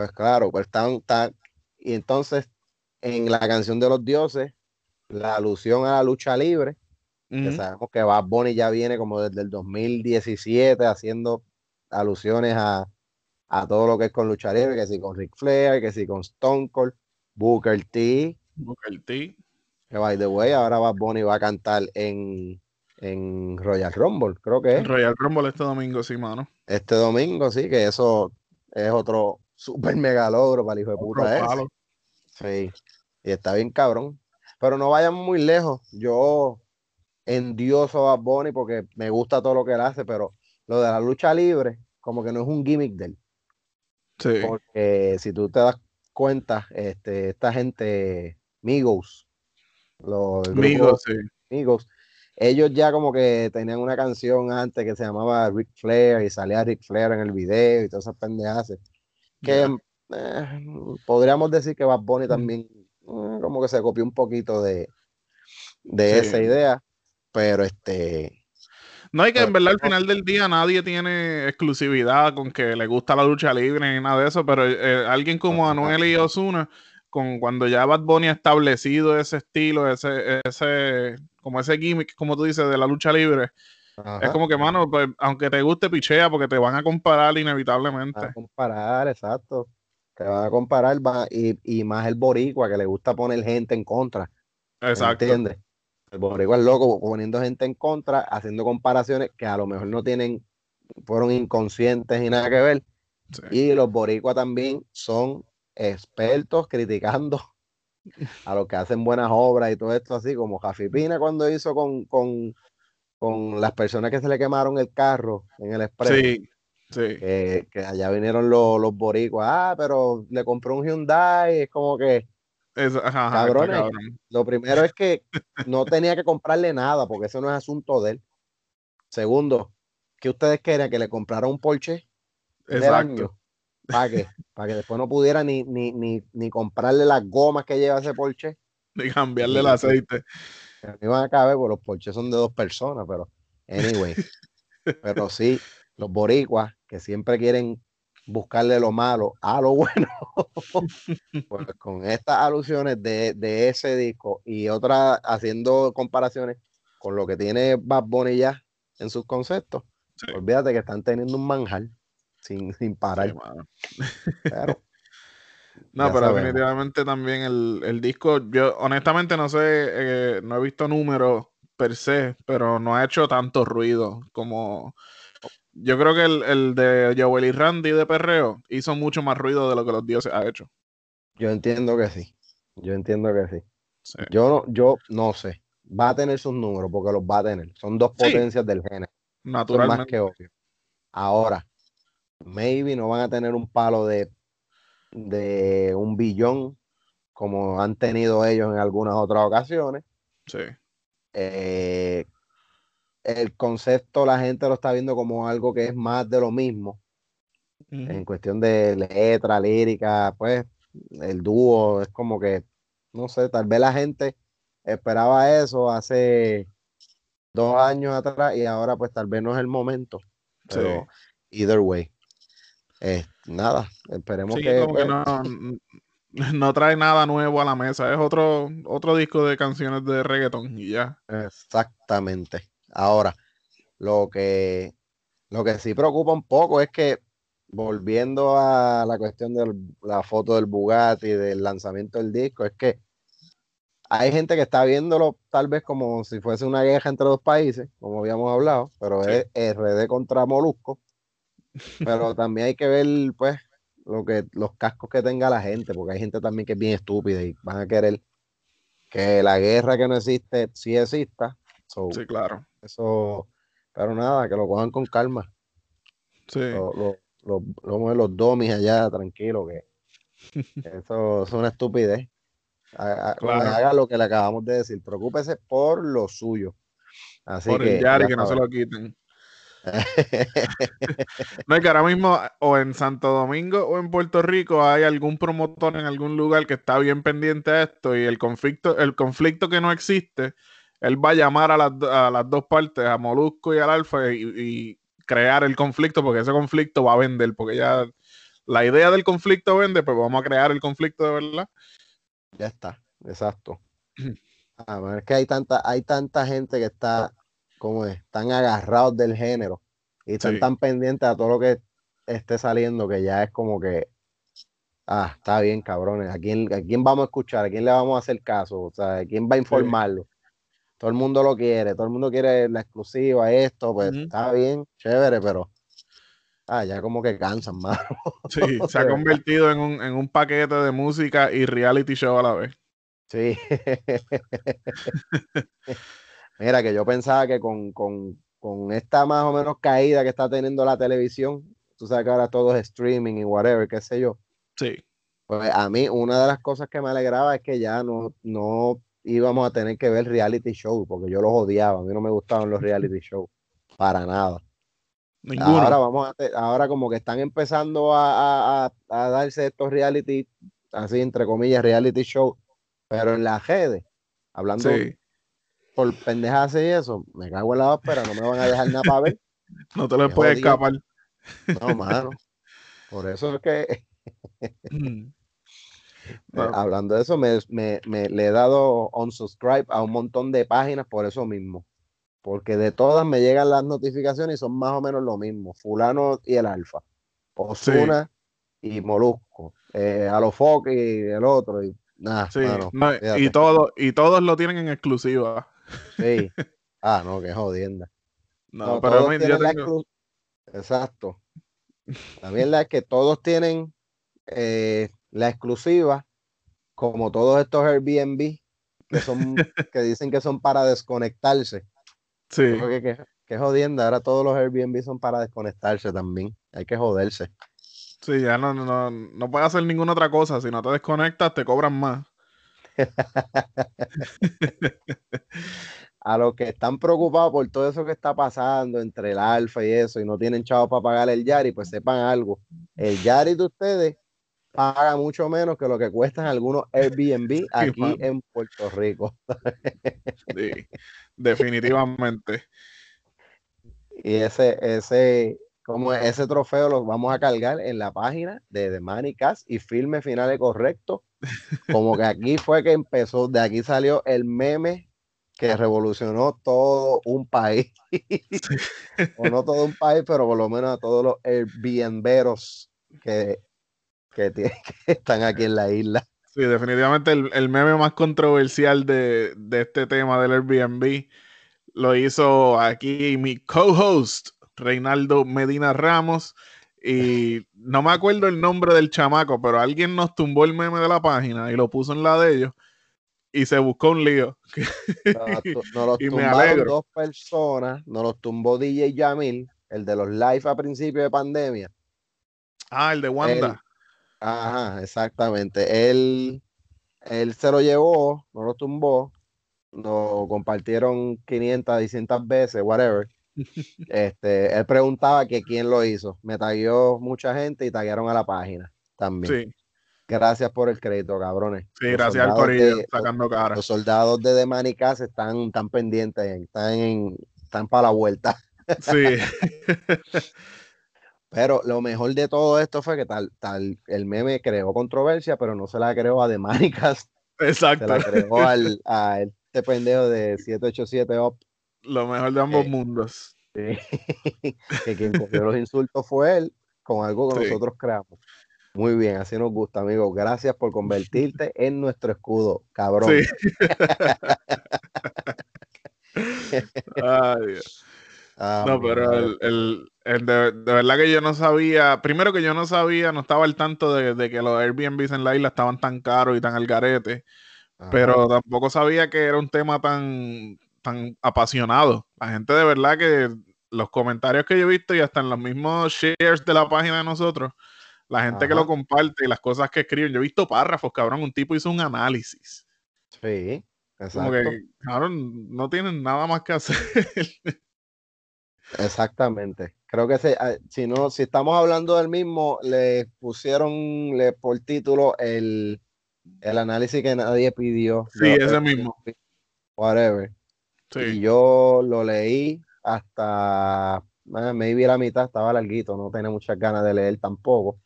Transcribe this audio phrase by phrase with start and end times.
[0.00, 1.02] pues claro, pues están,
[1.78, 2.48] y entonces
[3.02, 4.54] en la canción de los dioses,
[5.10, 6.76] la alusión a la lucha libre,
[7.28, 11.42] que sabemos que Bad Bunny ya viene como desde el 2017 haciendo
[11.90, 12.88] alusiones a,
[13.68, 16.22] todo lo que es con lucha libre, que si con Ric Flair, que si con
[16.22, 16.94] Stone Cold,
[17.34, 18.38] Booker T.
[18.56, 19.36] Booker T.
[19.90, 22.58] Que by the way, ahora Bad Bunny va a cantar en,
[22.96, 24.88] en Royal Rumble, creo que es.
[24.88, 26.48] Royal Rumble este domingo, sí, mano.
[26.66, 28.32] Este domingo, sí, que eso
[28.72, 31.66] es otro, super mega logro para el hijo de puta ese.
[32.26, 32.72] Sí,
[33.22, 34.18] y está bien cabrón.
[34.58, 35.82] Pero no vayamos muy lejos.
[35.92, 36.60] Yo,
[37.26, 40.34] endioso a Bad Bunny porque me gusta todo lo que él hace, pero
[40.66, 43.18] lo de la lucha libre, como que no es un gimmick de él.
[44.18, 44.46] Sí.
[44.46, 45.76] Porque si tú te das
[46.14, 49.28] cuenta, este, esta gente, Migos,
[49.98, 51.12] los Amigos, sí.
[51.50, 51.86] Migos,
[52.34, 56.64] ellos ya como que tenían una canción antes que se llamaba Ric Flair y salía
[56.64, 58.72] Ric Flair en el video y todas esas pendejas.
[59.42, 59.68] Que
[60.14, 60.60] eh,
[61.06, 64.88] podríamos decir que Bad Bunny también eh, como que se copió un poquito de,
[65.84, 66.16] de Sí.
[66.28, 66.82] esa idea,
[67.32, 68.44] pero este,
[69.12, 72.76] No, y que en Pues, verdad al final del día nadie tiene exclusividad con que
[72.76, 75.68] le gusta la lucha libre ni nada de eso, pero eh, alguien como.
[75.68, 76.68] Anuel y Osuna,
[77.08, 82.36] con cuando ya Bad Bunny ha establecido ese estilo, ese, ese, como ese gimmick, como
[82.36, 83.50] tú dices, de la lucha libre,
[84.22, 88.24] es como que, mano, pues, aunque te guste, pichea, porque te van a comparar inevitablemente.
[88.24, 89.68] a comparar, exacto.
[90.14, 93.74] Te van a comparar va- y, y más el boricua que le gusta poner gente
[93.74, 94.30] en contra.
[94.80, 95.24] Exacto.
[95.24, 95.58] ¿Entiendes?
[96.10, 100.02] El boricua es loco poniendo gente en contra, haciendo comparaciones que a lo mejor no
[100.02, 100.44] tienen,
[101.04, 102.82] fueron inconscientes y nada que ver.
[103.32, 103.42] Sí.
[103.50, 107.40] Y los boricuas también son expertos criticando
[108.44, 111.74] a los que hacen buenas obras y todo esto así, como Jafi Pina cuando hizo
[111.74, 112.54] con, con,
[113.20, 116.14] con las personas que se le quemaron el carro en el expreso.
[116.14, 116.48] Sí,
[116.90, 117.18] sí.
[117.18, 121.98] Que, que allá vinieron los, los boricuas, ah, pero le compró un Hyundai, es como
[121.98, 122.26] que
[122.74, 123.76] Es- ajá, ajá, está Cabrones.
[123.76, 124.18] cabrón.
[124.30, 125.22] lo primero es que
[125.66, 128.22] no tenía que comprarle nada, porque eso no es asunto de él.
[129.10, 129.70] Segundo,
[130.18, 132.08] que ustedes querían que le comprara un Porsche
[132.68, 133.36] Exacto.
[133.86, 134.26] ¿Para qué?
[134.54, 138.14] Para que después no pudiera ni, ni, ni, ni comprarle las gomas que lleva ese
[138.14, 138.56] Porsche.
[138.94, 140.24] Y cambiarle el aceite.
[140.82, 143.28] No iban a caber, porque los Porsches son de dos personas, pero
[143.68, 144.14] anyway.
[145.02, 145.60] pero sí,
[145.96, 147.82] los boricuas que siempre quieren
[148.26, 150.08] buscarle lo malo a lo bueno.
[151.48, 156.56] pues con estas alusiones de, de ese disco y otras haciendo comparaciones
[156.98, 158.62] con lo que tiene Bad Bunny ya
[158.98, 159.82] en sus conceptos,
[160.16, 160.26] Sí.
[160.34, 161.84] olvídate que están teniendo un manjar
[162.40, 163.30] sin, sin parar.
[163.30, 164.02] Sí,
[164.42, 164.82] pero
[165.92, 166.42] No, Ya pero sabemos.
[166.42, 171.96] definitivamente también el, el disco, yo honestamente no sé, eh, no he visto números per
[171.96, 174.94] se, pero no ha hecho tanto ruido como...
[175.72, 179.70] Yo creo que el, el de Joel y Randy de Perreo hizo mucho más ruido
[179.70, 180.68] de lo que los dioses ha hecho.
[181.36, 182.34] yo entiendo que sí.
[182.76, 183.64] Yo entiendo que sí.
[184.02, 184.18] Sí.
[184.30, 185.62] Yo no, yo no sé.
[185.88, 187.72] Va a tener sus números porque los va a tener.
[187.76, 188.24] Son dos Sí.
[188.26, 189.10] potencias del género.
[189.12, 189.12] Eso
[189.46, 190.06] es más Naturalmente.
[190.06, 190.50] que obvio.
[191.12, 191.66] Ahora,
[192.44, 194.28] maybe no van a tener un palo de,
[195.10, 196.76] de un billón
[197.32, 200.04] como han tenido ellos en algunas otras ocasiones.
[200.46, 200.58] Sí.
[201.32, 202.26] Eh,
[203.24, 207.00] el concepto la gente lo está viendo como algo que es más de lo mismo
[207.90, 210.64] en cuestión de letra, lírica, pues
[211.10, 212.62] el dúo es como que,
[213.12, 214.36] no sé, tal vez la gente
[214.84, 216.68] esperaba eso hace
[217.52, 220.20] dos años atrás y ahora pues tal vez no es el momento.
[220.68, 221.08] Pero
[221.50, 222.12] either way,
[223.50, 225.24] nada, esperemos Sí, que, pues, no,
[226.54, 228.12] no trae nada nuevo a la mesa.
[228.12, 231.18] Es otro, otro disco de canciones de reggaeton y ya.
[231.28, 232.62] Exactamente.
[232.92, 233.34] Ahora,
[233.98, 234.94] lo que,
[235.50, 237.18] lo que sí preocupa un poco es que,
[237.68, 243.00] volviendo a la cuestión de la foto del Bugatti, del lanzamiento del disco, es que
[244.08, 247.88] hay gente que está viéndolo tal vez como si fuese una guerra entre dos países,
[248.00, 249.30] como habíamos hablado, pero Sí.
[249.30, 250.98] es RD contra Molusco.
[251.98, 253.06] Pero también hay que ver,
[253.36, 253.58] pues,
[254.04, 256.94] lo que, los cascos que tenga la gente, porque hay gente también que es bien
[256.94, 258.20] estúpida y van a querer
[259.08, 261.56] que la guerra que no existe sí exista.
[261.86, 262.64] So, Sí, claro.
[262.82, 263.48] eso,
[263.92, 265.52] pero nada, que lo cojan con calma.
[266.48, 266.60] Sí.
[266.60, 269.84] Lo- lo- lo- Los los domis allá, tranquilo, que
[270.84, 272.28] eso es una estupidez.
[272.92, 273.70] Haga, Claro.
[273.70, 276.74] haga lo que le acabamos de decir, preocúpese por lo suyo.
[277.44, 279.16] Así Por que, el Yari, ya que no se lo quiten.
[281.66, 285.38] No, es que ahora mismo o en Santo Domingo o en Puerto Rico hay algún
[285.38, 289.68] promotor en algún lugar que está bien pendiente a esto y el conflicto, el conflicto
[289.68, 290.54] que no existe,
[291.00, 294.32] él va a llamar a las, a las dos partes, a Molusco y al Alfa,
[294.32, 298.04] y, y crear el conflicto, porque ese conflicto va a vender, porque ya
[298.66, 301.68] la idea del conflicto vende, pues vamos a crear el conflicto de verdad.
[302.58, 303.80] Ya está, exacto.
[304.86, 307.34] Ah, es que hay tanta, hay tanta gente que está,
[307.80, 309.80] como es, tan agarrados del género
[310.26, 310.60] y están Sí.
[310.60, 311.78] tan pendientes a todo lo que
[312.26, 314.06] esté saliendo que ya es como que,
[315.06, 317.64] ah, está bien, cabrones, ¿a quién, a quién vamos a escuchar?
[317.64, 318.82] ¿A quién le vamos a hacer caso?
[318.82, 320.26] O sea, ¿a quién va a informarlo?
[320.98, 324.84] Todo el mundo lo quiere, todo el mundo quiere la exclusiva, esto, pues está bien,
[324.98, 325.70] chévere, pero
[326.66, 327.98] ah, ya como que cansan más.
[328.50, 332.42] Sí, se ha convertido en un, en un paquete de música y reality show a
[332.42, 332.74] la vez.
[333.26, 333.56] Sí.
[336.60, 340.48] Mira, que yo pensaba que con, con, con esta más o menos caída que está
[340.48, 344.38] teniendo la televisión, tú sabes que ahora todo es streaming y whatever, qué sé yo.
[344.76, 345.02] Sí.
[345.46, 349.00] Pues a mí una de las cosas que me alegraba es que ya no, no
[349.24, 352.30] íbamos a tener que ver reality show, porque yo los odiaba, a mí no me
[352.30, 353.48] gustaban los reality shows,
[353.96, 354.62] para nada.
[355.42, 355.78] Ninguno.
[355.78, 360.46] Ahora vamos a ahora como que están empezando a, a- a- a darse estos reality,
[360.92, 362.58] así entre comillas, reality show,
[363.08, 364.04] pero en las redes,
[364.52, 365.16] hablando Sí.
[365.94, 369.04] Por pendejas y eso, me cago en la ópera, no me van a dejar nada
[369.04, 369.38] para ver.
[369.96, 370.92] No te lo puedes escapar.
[371.80, 372.30] No, mano.
[373.08, 374.04] Por eso es que,
[374.90, 375.30] eh,
[376.52, 381.06] hablando de eso, me, me- me- le he dado unsubscribe a un montón de páginas
[381.06, 381.84] por eso mismo.
[382.42, 385.74] Porque de todas me llegan las notificaciones y son más o menos lo mismo.
[385.74, 386.98] Fulano y el Alfa.
[387.54, 388.30] Osuna
[388.80, 389.74] y Molusco.
[389.92, 391.82] Eh, Alofoque y el otro.
[391.82, 392.60] Y, nada, sí.
[392.60, 395.68] mano, No, y, todo, y todos lo tienen en exclusiva.
[396.16, 396.50] Sí.
[397.02, 398.10] Ah, no, qué jodienda.
[398.72, 400.06] No, No, pero mí- yo tengo- exclu-
[400.72, 401.40] Exacto.
[402.42, 403.92] La mierda es que todos tienen
[404.46, 406.26] eh, la exclusiva,
[406.94, 408.58] como todos estos Airbnb
[409.08, 409.56] que son
[409.92, 411.86] que dicen que son para desconectarse.
[412.50, 412.62] sí.
[412.78, 416.56] Que, que jodienda, ahora todos los Airbnb son para desconectarse también.
[416.72, 417.50] Hay que joderse.
[417.76, 420.60] Sí, ya no, no, no puedes hacer ninguna otra cosa.
[420.60, 422.26] Si no te desconectas, te cobran más.
[426.30, 429.90] A los que están preocupados por todo eso que está pasando entre el alfa y
[429.90, 432.60] eso, y no tienen chavos para pagar el Yari, pues sepan algo.
[432.94, 434.16] El Yari de ustedes
[434.70, 439.34] paga mucho menos que lo que cuestan algunos Airbnb aquí en Puerto Rico.
[440.54, 440.70] Sí,
[441.36, 442.62] definitivamente.
[444.22, 448.90] Y ese, ese, como es, ese trofeo lo vamos a cargar en la página de
[448.90, 449.34] The Money
[449.66, 451.22] y firme finales correctos.
[451.90, 455.09] Como que aquí fue que empezó, de aquí salió el meme
[455.60, 457.92] que revolucionó todo un país.
[459.36, 462.90] o no todo un país, pero por lo menos a todos los Airbnberos
[463.22, 463.58] que,
[464.34, 464.72] que, que
[465.06, 466.26] están aquí en la isla.
[466.46, 471.26] Sí, definitivamente el, el meme más controversial de, de este tema del Airbnb
[471.92, 476.54] lo hizo aquí mi co-host, Reinaldo Medina Ramos.
[477.02, 481.08] Y no me acuerdo el nombre del chamaco, pero alguien nos tumbó el meme de
[481.08, 482.72] la página y lo puso en la de ellos
[483.52, 484.56] y se buscó un lío.
[485.94, 486.84] Nos los Y me tumbaron alegro.
[486.84, 491.90] dos personas, nos los tumbó DJ Yamil, el de los live a principio de pandemia.
[492.90, 493.82] Ah, el de Wanda.
[494.40, 496.10] Ajá, exactamente.
[496.10, 496.62] Él,
[497.22, 499.32] él se lo llevó, no lo tumbó,
[499.92, 503.28] lo compartieron 500, 600 veces, whatever.
[504.08, 506.38] Este, él preguntaba que quién lo hizo.
[506.42, 509.70] Me tagueó mucha gente y taguearon a la página también.
[509.70, 509.74] Sí,
[510.30, 511.86] Gracias por el crédito, cabrones.
[511.98, 513.74] sí, Los gracias al corillo, de- sacando cara.
[513.76, 518.56] Los soldados de Demanicas están, están pendientes, están, en, están para la vuelta.
[519.00, 519.36] Sí,
[521.50, 525.74] Pero lo mejor de todo esto fue que tal, tal, el meme creó controversia, pero
[525.74, 528.06] no se la creó a Demanicas, se exacto.
[528.06, 531.58] la creó al, a este pendejo de 787 Up,
[532.02, 533.56] Lo mejor de ambos Eh, mundos.
[533.74, 537.66] que quien cogió los insultos fue él, con algo que Sí.
[537.70, 538.38] nosotros creamos.
[538.94, 540.32] Muy bien, así nos gusta, amigo.
[540.32, 543.30] Gracias por convertirte en nuestro escudo, cabrón.
[543.42, 543.48] Sí.
[547.22, 548.04] Ay, Dios.
[548.56, 552.62] Ah, No, pero el, el- el de, de verdad que yo no sabía, primero que
[552.62, 555.68] yo no sabía, no estaba al tanto de, de que los Airbnbs en la isla
[555.68, 557.44] estaban tan caros y tan al garete,
[557.98, 558.10] Ajá.
[558.10, 562.26] pero tampoco sabía que era un tema tan, tan apasionado.
[562.38, 563.48] La gente de verdad que
[563.90, 567.18] los comentarios que yo he visto y hasta en los mismos shares de la página
[567.18, 567.72] de nosotros,
[568.30, 571.42] la gente que lo comparte y las cosas que escriben, yo he visto párrafos, cabrón,
[571.42, 572.86] un tipo hizo un análisis.
[573.28, 573.84] Sí,
[574.16, 574.52] Como exacto.
[574.52, 576.96] que, cabrón, no tienen nada más que hacer.
[578.98, 579.94] Exactamente.
[580.06, 584.78] Creo que se, ah, si no, si estamos hablando del mismo, le pusieron le, por
[584.78, 586.00] título el,
[586.60, 588.28] el análisis que nadie pidió.
[588.32, 589.22] Sí, ese mismo.
[589.96, 590.52] Whatever.
[591.16, 597.04] Y yo lo leí hasta, ah, maybe la mitad, estaba larguito, no tenía muchas ganas
[597.04, 597.98] de leer tampoco.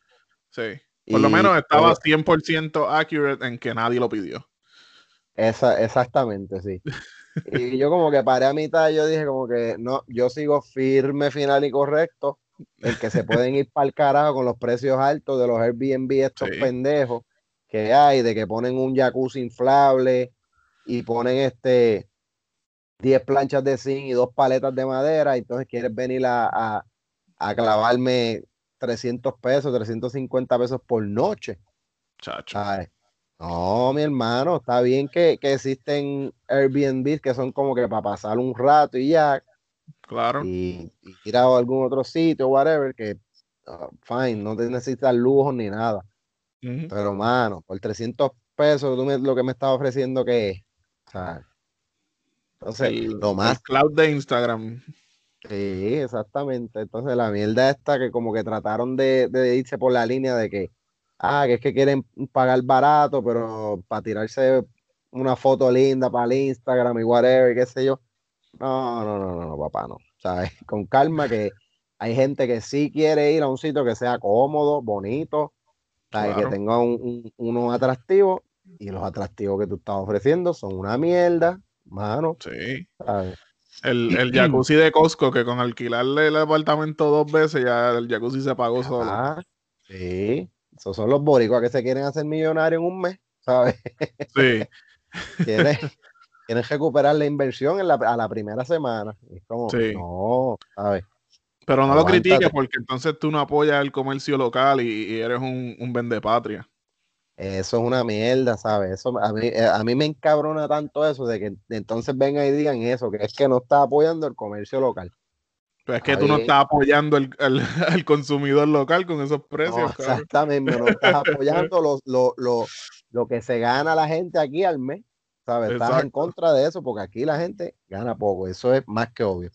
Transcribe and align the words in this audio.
Sí. 0.55 1.11
Por 1.11 1.21
lo 1.21 1.29
menos 1.29 1.55
estaba 1.57 1.93
todo- 1.93 2.01
100% 2.03 2.89
accurate 2.89 3.45
en 3.45 3.59
que 3.59 3.73
nadie 3.75 3.99
lo 3.99 4.09
pidió. 4.09 4.47
Esa, 5.35 5.83
exactamente, 5.83 6.61
sí. 6.61 6.81
Y 7.51 7.77
yo 7.77 7.89
como 7.89 8.09
que 8.09 8.23
paré 8.23 8.45
a 8.45 8.53
mitad, 8.53 8.89
yo 8.89 9.05
dije 9.05 9.25
como 9.25 9.47
que 9.47 9.75
no, 9.77 10.03
yo 10.07 10.29
sigo 10.29 10.61
firme, 10.61 11.29
final 11.29 11.63
y 11.65 11.69
correcto, 11.71 12.39
el 12.79 12.97
que 12.97 13.09
se 13.09 13.23
pueden 13.23 13.55
ir 13.55 13.69
para 13.71 13.85
el 13.85 13.93
carajo 13.93 14.35
con 14.35 14.45
los 14.45 14.57
precios 14.57 14.97
altos 14.97 15.39
de 15.39 15.45
los 15.47 15.59
Airbnb 15.59 16.11
estos 16.23 16.49
Sí. 16.49 16.59
pendejos 16.59 17.23
que 17.67 17.93
hay, 17.93 18.21
de 18.21 18.33
que 18.33 18.47
ponen 18.47 18.77
un 18.77 18.95
jacuzzi 18.95 19.41
inflable 19.41 20.31
y 20.85 21.03
ponen 21.03 21.37
este 21.37 22.07
10 22.99 23.21
planchas 23.23 23.63
de 23.63 23.77
zinc 23.77 24.05
y 24.05 24.11
dos 24.13 24.29
paletas 24.33 24.73
de 24.73 24.85
madera, 24.85 25.35
y 25.35 25.39
entonces 25.41 25.67
quieres 25.67 25.93
venir 25.93 26.25
a, 26.25 26.45
a, 26.51 26.85
a 27.37 27.55
clavarme 27.55 28.43
300 28.77 29.33
pesos, 29.41 29.73
350 29.73 30.59
pesos 30.59 30.81
por 30.85 31.03
noche. 31.03 31.59
Chacho. 32.19 32.59
No, 33.39 33.91
mi 33.93 34.01
hermano, 34.01 34.57
está 34.57 34.81
bien 34.81 35.09
que, 35.09 35.37
que 35.39 35.53
existen 35.53 36.33
Airbnb 36.47 37.19
que 37.19 37.33
son 37.33 37.51
como 37.51 37.75
que 37.75 37.87
para 37.87 38.01
pasar 38.01 38.37
un 38.37 38.55
rato 38.55 38.97
y 38.97 39.09
ya. 39.09 39.43
Claro. 40.01 40.43
Y, 40.45 40.91
ir 41.25 41.37
a 41.37 41.43
algún 41.43 41.85
otro 41.85 42.03
sitio, 42.03 42.47
whatever, 42.47 42.95
que 42.95 43.17
ah, 43.67 43.89
fine, 44.03 44.37
no 44.37 44.55
te 44.55 44.69
necesitas 44.69 45.13
lujos 45.13 45.53
ni 45.53 45.69
nada. 45.69 46.05
Pero, 46.61 47.13
mano, 47.13 47.61
por 47.61 47.79
300 47.79 48.31
pesos, 48.55 48.97
tú 48.97 49.05
lo 49.05 49.35
que 49.35 49.43
me 49.43 49.51
estás 49.51 49.69
ofreciendo, 49.69 50.25
¿qué 50.25 50.49
es? 50.49 50.63
O 51.05 51.11
sea, 51.11 51.45
entonces, 52.59 53.13
lo 53.13 53.35
más. 53.35 53.59
cloud 53.59 53.93
de 53.93 54.11
Instagram. 54.11 54.81
Sí, 55.49 55.95
exactamente. 55.95 56.81
Entonces, 56.81 57.15
la 57.15 57.31
mierda 57.31 57.69
esta 57.69 57.99
que 57.99 58.11
como 58.11 58.33
que 58.33 58.43
trataron 58.43 58.95
de, 58.95 59.27
de 59.29 59.55
irse 59.55 59.77
por 59.77 59.91
la 59.91 60.05
línea 60.05 60.35
de 60.35 60.49
que 60.49 60.71
ah, 61.19 61.43
que 61.47 61.55
es 61.55 61.59
que 61.61 61.73
quieren 61.73 62.03
pagar 62.31 62.61
barato, 62.63 63.23
pero 63.23 63.83
para 63.87 64.01
tirarse 64.01 64.63
una 65.11 65.35
foto 65.35 65.71
linda 65.71 66.09
para 66.09 66.25
el 66.25 66.33
Instagram 66.33 66.99
y 66.99 67.03
whatever, 67.03 67.55
qué 67.55 67.65
sé 67.65 67.85
yo. 67.85 68.01
No, 68.59 69.03
no, 69.03 69.19
no, 69.19 69.35
no, 69.35 69.45
no, 69.45 69.57
papá, 69.57 69.87
no. 69.87 69.97
¿Sabes? 70.17 70.51
Con 70.65 70.85
calma 70.85 71.27
que 71.27 71.51
hay 71.99 72.15
gente 72.15 72.47
que 72.47 72.61
sí 72.61 72.91
quiere 72.91 73.31
ir 73.33 73.43
a 73.43 73.49
un 73.49 73.57
sitio 73.57 73.85
que 73.85 73.95
sea 73.95 74.19
cómodo, 74.19 74.81
bonito, 74.81 75.53
que 76.11 76.45
tenga 76.49 76.77
un, 76.79 77.31
unos 77.37 77.73
atractivos 77.73 78.41
y 78.79 78.89
los 78.89 79.03
atractivos 79.03 79.59
que 79.59 79.67
tú 79.67 79.75
estás 79.75 79.95
ofreciendo 79.97 80.53
son 80.53 80.77
una 80.77 80.97
mierda, 80.97 81.61
mano. 81.85 82.37
Sí. 82.39 82.87
El, 83.83 84.15
el, 84.17 84.31
jacuzzi 84.33 84.75
de 84.75 84.91
Costco, 84.91 85.31
que 85.31 85.45
con 85.45 85.59
alquilarle 85.59 86.27
el 86.27 86.35
apartamento 86.37 87.09
dos 87.09 87.31
veces 87.31 87.63
ya 87.63 87.91
el 87.91 88.07
jacuzzi 88.07 88.41
se 88.41 88.55
pagó 88.55 88.83
solo. 88.83 89.09
Ah, 89.11 89.41
sí. 89.87 90.49
Esos 90.75 90.95
son 90.95 91.09
los 91.09 91.21
boricuas 91.21 91.61
que 91.61 91.69
se 91.69 91.83
quieren 91.83 92.03
hacer 92.03 92.25
millonarios 92.25 92.81
en 92.81 92.87
un 92.87 93.01
mes, 93.01 93.19
¿sabes? 93.39 93.75
Sí. 94.35 94.63
quieren, 95.45 95.77
recuperar 96.69 97.15
la 97.15 97.25
inversión 97.25 97.79
en 97.79 97.87
la, 97.87 97.95
a 97.95 98.17
la 98.17 98.27
primera 98.27 98.65
semana. 98.65 99.15
Es 99.33 99.43
como, 99.47 99.67
no, 99.71 100.57
¿sabes? 100.75 101.03
Pero 101.65 101.87
no 101.87 101.95
lo 101.95 102.05
critiques 102.05 102.49
porque 102.49 102.77
entonces 102.77 103.17
tú 103.19 103.31
no 103.31 103.39
apoyas 103.39 103.81
el 103.81 103.91
comercio 103.91 104.37
local 104.37 104.81
y, 104.81 105.19
eres 105.19 105.39
un, 105.39 105.75
un 105.79 105.93
vendepatria. 105.93 106.67
Eso 107.37 107.77
es 107.77 107.83
una 107.83 108.03
mierda, 108.03 108.55
¿sabes? 108.55 108.91
Eso, 108.91 109.17
a, 109.19 109.33
mí, 109.33 109.47
eh, 109.47 109.67
a 109.67 109.83
mí 109.83 109.93
me 109.93 110.05
encabrona 110.05 110.69
tanto 110.69 111.05
eso 111.05 111.25
de 111.25 111.39
que 111.39 111.55
entonces 111.69 112.17
vengan 112.17 112.45
y 112.45 112.51
digan 112.51 112.81
eso, 112.81 113.11
que 113.11 113.17
es 113.17 113.33
que 113.33 113.49
no 113.49 113.57
está 113.57 113.81
apoyando 113.81 114.25
el 114.25 114.35
comercio 114.35 114.79
local. 114.79 115.11
Pero 115.85 115.97
es 115.97 116.03
que 116.03 116.17
tú 116.17 116.27
no 116.27 116.37
estás 116.37 116.63
apoyando 116.63 117.17
al, 117.17 117.29
consumidor 118.05 118.67
local 118.67 119.05
con 119.05 119.21
esos 119.21 119.41
precios. 119.47 119.91
exactamente, 119.99 120.77
no 120.77 120.87
estás 120.87 121.15
apoyando 121.15 122.01
lo, 122.05 123.27
que 123.27 123.41
se 123.41 123.59
gana 123.59 123.93
la 123.95 124.07
gente 124.07 124.39
aquí 124.39 124.63
al 124.63 124.79
mes. 124.79 125.03
¿sabes? 125.45 125.71
Estás 125.71 126.03
en 126.03 126.09
contra 126.09 126.53
de 126.53 126.67
eso 126.67 126.81
porque 126.81 127.03
aquí 127.03 127.23
la 127.23 127.37
gente 127.37 127.75
gana 127.87 128.17
poco. 128.17 128.47
Eso 128.47 128.73
es 128.73 128.83
más 128.87 129.11
que 129.11 129.23
obvio. 129.23 129.51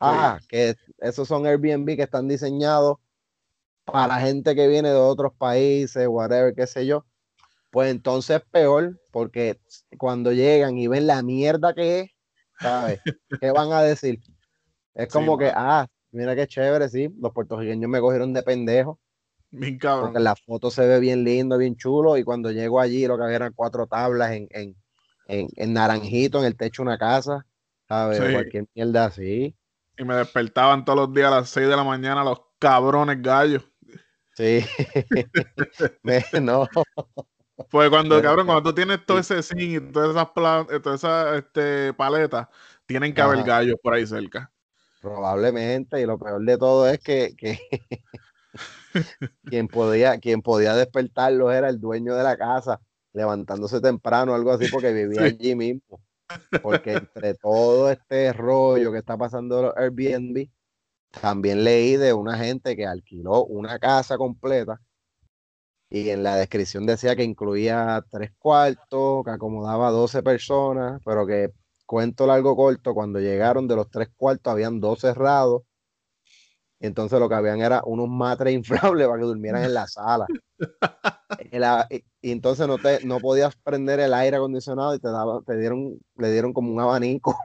Ah, 0.00 0.38
que 0.48 0.74
esos 0.98 1.28
son 1.28 1.46
Airbnb 1.46 1.96
que 1.96 2.02
están 2.02 2.28
diseñados 2.28 2.96
para 3.86 4.18
gente 4.20 4.54
que 4.54 4.66
viene 4.68 4.90
de 4.90 4.96
otros 4.96 5.32
países, 5.38 6.06
whatever, 6.08 6.54
qué 6.54 6.66
sé 6.66 6.86
yo. 6.86 7.06
Pues 7.70 7.90
entonces 7.90 8.42
peor, 8.50 9.00
porque 9.12 9.60
cuando 9.98 10.32
llegan 10.32 10.76
y 10.78 10.88
ven 10.88 11.06
la 11.06 11.22
mierda 11.22 11.74
que 11.74 12.00
es, 12.00 12.10
¿sabes? 12.60 13.00
¿Qué 13.40 13.50
van 13.50 13.72
a 13.72 13.82
decir? 13.82 14.20
Es 14.94 15.08
como 15.08 15.38
que, 15.38 15.52
ah, 15.54 15.86
mira 16.10 16.34
qué 16.34 16.46
chévere, 16.46 16.88
sí, 16.88 17.08
los 17.20 17.32
puertorriqueños 17.32 17.88
me 17.88 18.00
cogieron 18.00 18.32
de 18.32 18.42
pendejo. 18.42 18.98
Bien 19.50 19.78
cabrón. 19.78 20.06
Porque 20.06 20.22
la 20.22 20.34
foto 20.34 20.70
se 20.70 20.86
ve 20.86 20.98
bien 20.98 21.22
lindo, 21.22 21.56
bien 21.56 21.76
chulo, 21.76 22.16
y 22.16 22.24
cuando 22.24 22.50
llego 22.50 22.80
allí 22.80 23.06
lo 23.06 23.16
que 23.16 23.24
había 23.24 23.36
eran 23.36 23.52
cuatro 23.54 23.86
tablas 23.86 24.32
en, 24.32 24.48
en, 24.50 24.76
en, 25.28 25.72
naranjito 25.72 26.40
en 26.40 26.46
el 26.46 26.56
techo 26.56 26.82
de 26.82 26.88
una 26.88 26.98
casa, 26.98 27.46
¿sabes? 27.88 28.18
Cualquier 28.18 28.66
mierda 28.74 29.06
así. 29.06 29.54
Y 29.98 30.04
me 30.04 30.16
despertaban 30.16 30.84
todos 30.84 30.98
los 30.98 31.14
días 31.14 31.28
a 31.28 31.36
las 31.36 31.48
seis 31.48 31.68
de 31.68 31.76
la 31.76 31.84
mañana 31.84 32.24
los 32.24 32.40
cabrones 32.58 33.20
gallos. 33.22 33.64
Sí. 34.36 34.64
no. 36.42 36.68
Pues 37.70 37.88
cuando, 37.88 38.20
cabrón, 38.20 38.46
cuando 38.46 38.70
tú 38.70 38.74
tienes 38.74 39.04
todo 39.06 39.18
ese 39.18 39.42
zinc 39.42 39.60
y 39.60 39.92
todas 39.92 40.10
esas, 40.10 40.34
todas 40.34 41.00
esas 41.00 41.38
este, 41.38 41.94
paletas, 41.94 42.48
tienen 42.84 43.14
que 43.14 43.22
haber 43.22 43.42
gallos 43.44 43.76
por 43.82 43.94
ahí 43.94 44.06
cerca. 44.06 44.52
Probablemente, 45.00 46.00
y 46.00 46.06
lo 46.06 46.18
peor 46.18 46.44
de 46.44 46.58
todo 46.58 46.88
es 46.88 47.00
que, 47.00 47.34
quien, 49.44 49.68
podía, 49.68 50.18
quien 50.18 50.42
podía 50.42 50.74
despertarlos 50.74 51.54
era 51.54 51.68
el 51.68 51.80
dueño 51.80 52.14
de 52.14 52.22
la 52.22 52.36
casa, 52.36 52.80
levantándose 53.14 53.80
temprano, 53.80 54.34
algo 54.34 54.52
así, 54.52 54.68
porque 54.70 54.92
vivía 54.92 55.22
allí 55.22 55.54
mismo. 55.54 56.00
Porque 56.62 56.94
entre 56.94 57.34
todo 57.34 57.90
este 57.90 58.32
rollo 58.32 58.92
que 58.92 58.98
está 58.98 59.16
pasando 59.16 59.74
en 59.76 59.82
Airbnb, 59.82 60.48
también 61.20 61.64
leí 61.64 61.96
de 61.96 62.12
una 62.12 62.38
gente 62.38 62.76
que 62.76 62.86
alquiló 62.86 63.44
una 63.44 63.78
casa 63.78 64.16
completa 64.16 64.80
y 65.88 66.10
en 66.10 66.22
la 66.22 66.36
descripción 66.36 66.84
decía 66.84 67.14
que 67.14 67.22
incluía 67.22 68.04
tres 68.10 68.32
cuartos, 68.38 69.24
que 69.24 69.30
acomodaba 69.30 69.90
12 69.90 70.22
personas, 70.22 71.00
pero 71.04 71.26
que 71.26 71.52
cuento 71.86 72.26
largo 72.26 72.56
corto, 72.56 72.92
cuando 72.92 73.20
llegaron 73.20 73.68
de 73.68 73.76
los 73.76 73.88
tres 73.88 74.08
cuartos 74.16 74.52
habían 74.52 74.80
dos 74.80 75.00
cerrados. 75.00 75.62
Entonces 76.80 77.18
lo 77.20 77.28
que 77.28 77.36
habían 77.36 77.60
era 77.60 77.82
unos 77.84 78.08
matres 78.08 78.52
inflables 78.54 79.06
para 79.06 79.20
que 79.20 79.26
durmieran 79.26 79.62
en 79.62 79.74
la 79.74 79.86
sala. 79.86 80.26
y, 82.20 82.30
entonces 82.32 82.66
no, 82.66 82.78
te, 82.78 83.04
no 83.06 83.20
podías 83.20 83.54
prender 83.56 84.00
el 84.00 84.12
aire 84.12 84.36
acondicionado 84.38 84.94
y 84.94 84.98
te, 84.98 85.08
daban, 85.08 85.44
te 85.44 85.56
dieron, 85.56 85.98
le 86.16 86.32
dieron 86.32 86.52
como 86.52 86.72
un 86.72 86.80
abanico. 86.80 87.36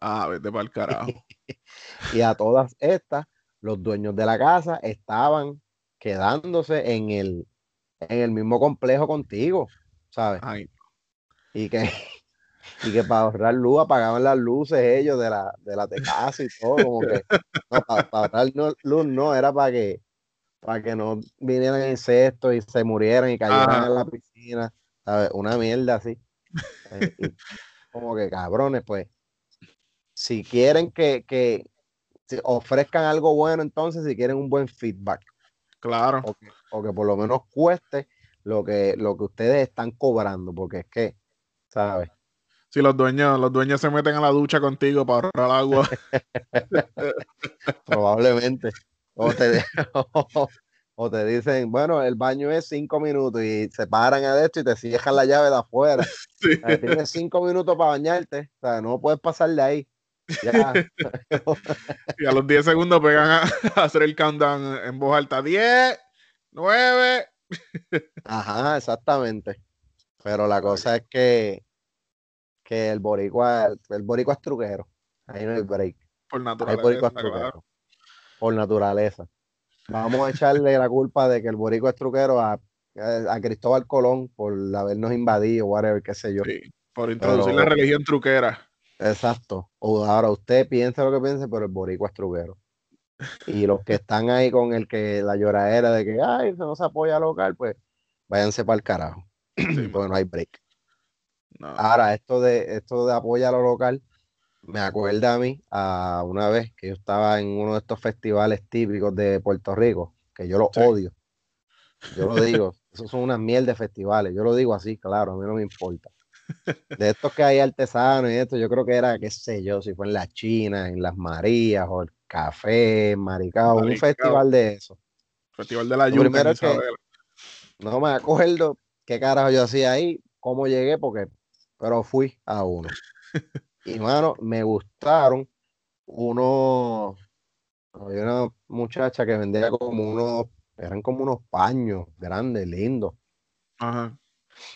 Ah, 0.00 0.26
vete 0.28 0.50
para 0.50 0.62
el 0.62 0.70
carajo. 0.70 1.10
y 2.12 2.20
a 2.20 2.34
todas 2.34 2.76
estas, 2.78 3.26
los 3.60 3.82
dueños 3.82 4.14
de 4.14 4.26
la 4.26 4.38
casa 4.38 4.76
estaban 4.76 5.60
quedándose 5.98 6.94
en 6.94 7.10
el, 7.10 7.48
en 8.00 8.18
el 8.18 8.30
mismo 8.30 8.60
complejo 8.60 9.06
contigo, 9.06 9.68
¿sabes? 10.10 10.40
Y 11.54 11.68
que 11.68 11.90
y 12.84 12.92
que 12.92 13.02
para 13.02 13.22
ahorrar 13.22 13.54
luz 13.54 13.80
apagaban 13.80 14.22
las 14.22 14.36
luces 14.36 14.78
ellos 14.78 15.18
de 15.18 15.30
la, 15.30 15.52
de 15.60 15.76
la 15.76 15.88
casa 15.88 16.42
y 16.42 16.48
todo, 16.60 16.76
como 16.76 17.00
que 17.00 17.22
no, 17.70 17.80
para, 17.82 18.08
ahorrar 18.12 18.48
luz 18.82 19.06
no, 19.06 19.34
era 19.34 19.52
para 19.52 19.72
que 19.72 20.00
para 20.60 20.82
que 20.82 20.96
no 20.96 21.20
vinieran 21.38 21.88
insectos 21.88 22.54
y 22.54 22.60
se 22.60 22.84
murieran 22.84 23.30
y 23.30 23.38
cayeran 23.38 23.84
en 23.84 23.94
la 23.94 24.04
piscina, 24.04 24.72
¿sabes? 25.04 25.30
Una 25.32 25.56
mierda 25.56 25.94
así. 25.94 26.18
Eh, 26.90 27.14
como 27.92 28.16
que 28.16 28.28
cabrones, 28.28 28.82
pues, 28.84 29.06
si 30.18 30.42
quieren 30.42 30.90
que, 30.90 31.24
que 31.24 31.64
ofrezcan 32.42 33.04
algo 33.04 33.36
bueno, 33.36 33.62
entonces 33.62 34.04
si 34.04 34.16
quieren 34.16 34.36
un 34.36 34.50
buen 34.50 34.66
feedback. 34.66 35.24
Claro. 35.78 36.22
O 36.24 36.34
que, 36.34 36.48
o 36.72 36.82
que 36.82 36.92
por 36.92 37.06
lo 37.06 37.16
menos 37.16 37.42
cueste 37.48 38.08
lo 38.42 38.64
que, 38.64 38.96
lo 38.98 39.16
que 39.16 39.24
ustedes 39.24 39.68
están 39.68 39.92
cobrando, 39.92 40.52
porque 40.52 40.80
es 40.80 40.86
que, 40.86 41.16
¿sabes? 41.68 42.10
si 42.68 42.82
los 42.82 42.96
dueños, 42.96 43.38
los 43.38 43.52
dueños 43.52 43.80
se 43.80 43.90
meten 43.90 44.16
a 44.16 44.20
la 44.20 44.30
ducha 44.30 44.60
contigo 44.60 45.06
para 45.06 45.30
ahorrar 45.32 45.58
agua. 45.60 45.88
Probablemente. 47.86 48.70
O 49.14 49.32
te, 49.32 49.64
o, 50.96 51.10
te, 51.10 51.24
dicen, 51.26 51.70
bueno, 51.70 52.02
el 52.02 52.16
baño 52.16 52.50
es 52.50 52.66
cinco 52.66 52.98
minutos 52.98 53.40
y 53.42 53.68
se 53.70 53.86
paran 53.86 54.24
adentro 54.24 54.62
y 54.62 54.64
te 54.64 54.74
cierran 54.74 55.14
la 55.14 55.24
llave 55.24 55.48
de 55.48 55.56
afuera. 55.56 56.04
tienes 56.80 57.08
cinco 57.08 57.44
minutos 57.44 57.76
para 57.76 57.90
bañarte, 57.90 58.50
o 58.60 58.66
sea, 58.66 58.82
no 58.82 59.00
puedes 59.00 59.20
pasar 59.20 59.50
de 59.50 59.62
ahí. 59.62 59.88
y 62.18 62.26
a 62.26 62.32
los 62.32 62.46
diez 62.46 62.64
segundos 62.64 63.00
pegan 63.00 63.30
a, 63.76 63.82
hacer 63.82 64.02
el 64.02 64.14
countdown 64.14 64.78
en 64.84 64.98
voz 64.98 65.16
alta. 65.16 65.42
Diez, 65.42 65.98
nueve. 66.52 67.26
Ajá, 68.24 68.76
exactamente. 68.76 69.62
Pero 70.22 70.46
la 70.46 70.60
cosa 70.60 70.96
es 70.96 71.04
que 71.08 71.62
que 72.68 72.90
el 72.90 72.98
boricua, 72.98 73.74
el 73.88 74.02
boricua 74.02 74.34
es 74.34 74.42
truquero. 74.42 74.86
Ahí 75.26 75.46
no 75.46 75.54
hay 75.54 75.62
break. 75.62 75.96
Por 76.28 76.42
naturaleza. 76.42 77.10
Por 78.38 78.54
naturaleza. 78.54 79.26
Vamos 79.88 80.20
a 80.20 80.30
echarle 80.30 80.76
la 80.76 80.86
culpa 80.86 81.30
de 81.30 81.40
que 81.40 81.48
el 81.48 81.56
boricua 81.56 81.90
es 81.90 81.96
truquero 81.96 82.38
a, 82.38 82.60
a 82.94 83.40
Cristóbal 83.40 83.86
Colón 83.86 84.28
por 84.28 84.52
habernos 84.76 85.12
invadido, 85.12 85.64
whatever, 85.64 86.02
qué 86.02 86.14
sé 86.14 86.34
yo. 86.34 86.42
por 86.92 87.10
introducir 87.10 87.54
la 87.54 87.64
religión 87.64 88.04
truquera. 88.04 88.67
Exacto. 88.98 89.70
O 89.78 90.04
ahora 90.04 90.30
usted 90.30 90.68
piensa 90.68 91.04
lo 91.04 91.12
que 91.12 91.20
piense, 91.20 91.48
pero 91.48 91.66
el 91.66 91.70
boricua 91.70 92.08
es 92.08 92.14
truquero. 92.14 92.58
Y 93.46 93.66
los 93.66 93.82
que 93.84 93.94
están 93.94 94.30
ahí 94.30 94.50
con 94.50 94.74
el 94.74 94.86
que 94.86 95.22
la 95.22 95.36
lloradera 95.36 95.90
de 95.92 96.04
que, 96.04 96.18
ay, 96.22 96.52
se 96.52 96.58
nos 96.58 96.80
apoya 96.80 97.18
local, 97.18 97.56
pues 97.56 97.76
váyanse 98.28 98.64
para 98.64 98.76
el 98.76 98.82
carajo. 98.82 99.24
porque 99.92 100.08
no 100.08 100.14
hay 100.14 100.24
break. 100.24 100.60
Ahora, 101.60 102.14
esto 102.14 102.40
de, 102.40 102.76
esto 102.76 103.06
de 103.06 103.14
apoyar 103.14 103.54
a 103.54 103.58
lo 103.58 103.64
local, 103.64 104.02
me 104.62 104.80
acuerda 104.80 105.34
a 105.34 105.38
mí 105.38 105.60
a 105.70 106.22
una 106.24 106.48
vez 106.48 106.72
que 106.76 106.88
yo 106.88 106.94
estaba 106.94 107.40
en 107.40 107.48
uno 107.48 107.72
de 107.72 107.78
estos 107.78 108.00
festivales 108.00 108.62
típicos 108.68 109.14
de 109.14 109.40
Puerto 109.40 109.74
Rico, 109.74 110.14
que 110.34 110.46
yo 110.46 110.58
lo 110.58 110.70
odio. 110.76 111.12
Yo 112.16 112.26
lo 112.26 112.40
digo, 112.42 112.74
esos 112.92 113.10
son 113.10 113.20
unas 113.20 113.38
miel 113.38 113.66
de 113.66 113.74
festivales. 113.74 114.34
Yo 114.34 114.44
lo 114.44 114.54
digo 114.54 114.74
así, 114.74 114.98
claro, 114.98 115.32
a 115.32 115.36
mí 115.36 115.46
no 115.46 115.54
me 115.54 115.62
importa. 115.62 116.10
De 116.98 117.10
estos 117.10 117.32
que 117.34 117.42
hay 117.42 117.58
artesanos 117.58 118.30
y 118.30 118.34
esto, 118.34 118.56
yo 118.56 118.68
creo 118.68 118.84
que 118.84 118.94
era, 118.94 119.18
qué 119.18 119.30
sé 119.30 119.62
yo, 119.62 119.80
si 119.82 119.94
fue 119.94 120.06
en 120.06 120.12
la 120.14 120.26
China, 120.26 120.88
en 120.88 121.02
las 121.02 121.16
Marías 121.16 121.86
o 121.88 122.02
el 122.02 122.10
Café, 122.26 123.14
Maricao, 123.16 123.78
un 123.78 123.96
festival 123.96 124.50
de 124.50 124.74
eso. 124.74 124.98
Festival 125.52 125.88
de 125.88 125.96
la 125.96 126.08
Yuca. 126.08 126.44
no 127.78 128.00
me 128.00 128.10
acuerdo 128.10 128.78
qué 129.04 129.20
carajo 129.20 129.50
yo 129.50 129.62
hacía 129.62 129.92
ahí, 129.92 130.20
cómo 130.40 130.66
llegué, 130.66 130.98
porque, 130.98 131.26
pero 131.78 132.02
fui 132.02 132.38
a 132.44 132.64
uno. 132.64 132.88
y 133.84 133.98
mano, 133.98 134.34
me 134.40 134.62
gustaron 134.62 135.48
unos, 136.06 137.18
había 137.92 138.22
una 138.22 138.48
muchacha 138.66 139.24
que 139.24 139.36
vendía 139.36 139.70
como 139.70 140.10
unos, 140.10 140.46
eran 140.76 141.02
como 141.02 141.22
unos 141.22 141.38
paños 141.50 142.06
grandes, 142.18 142.66
lindos. 142.66 143.14
Ajá 143.78 144.17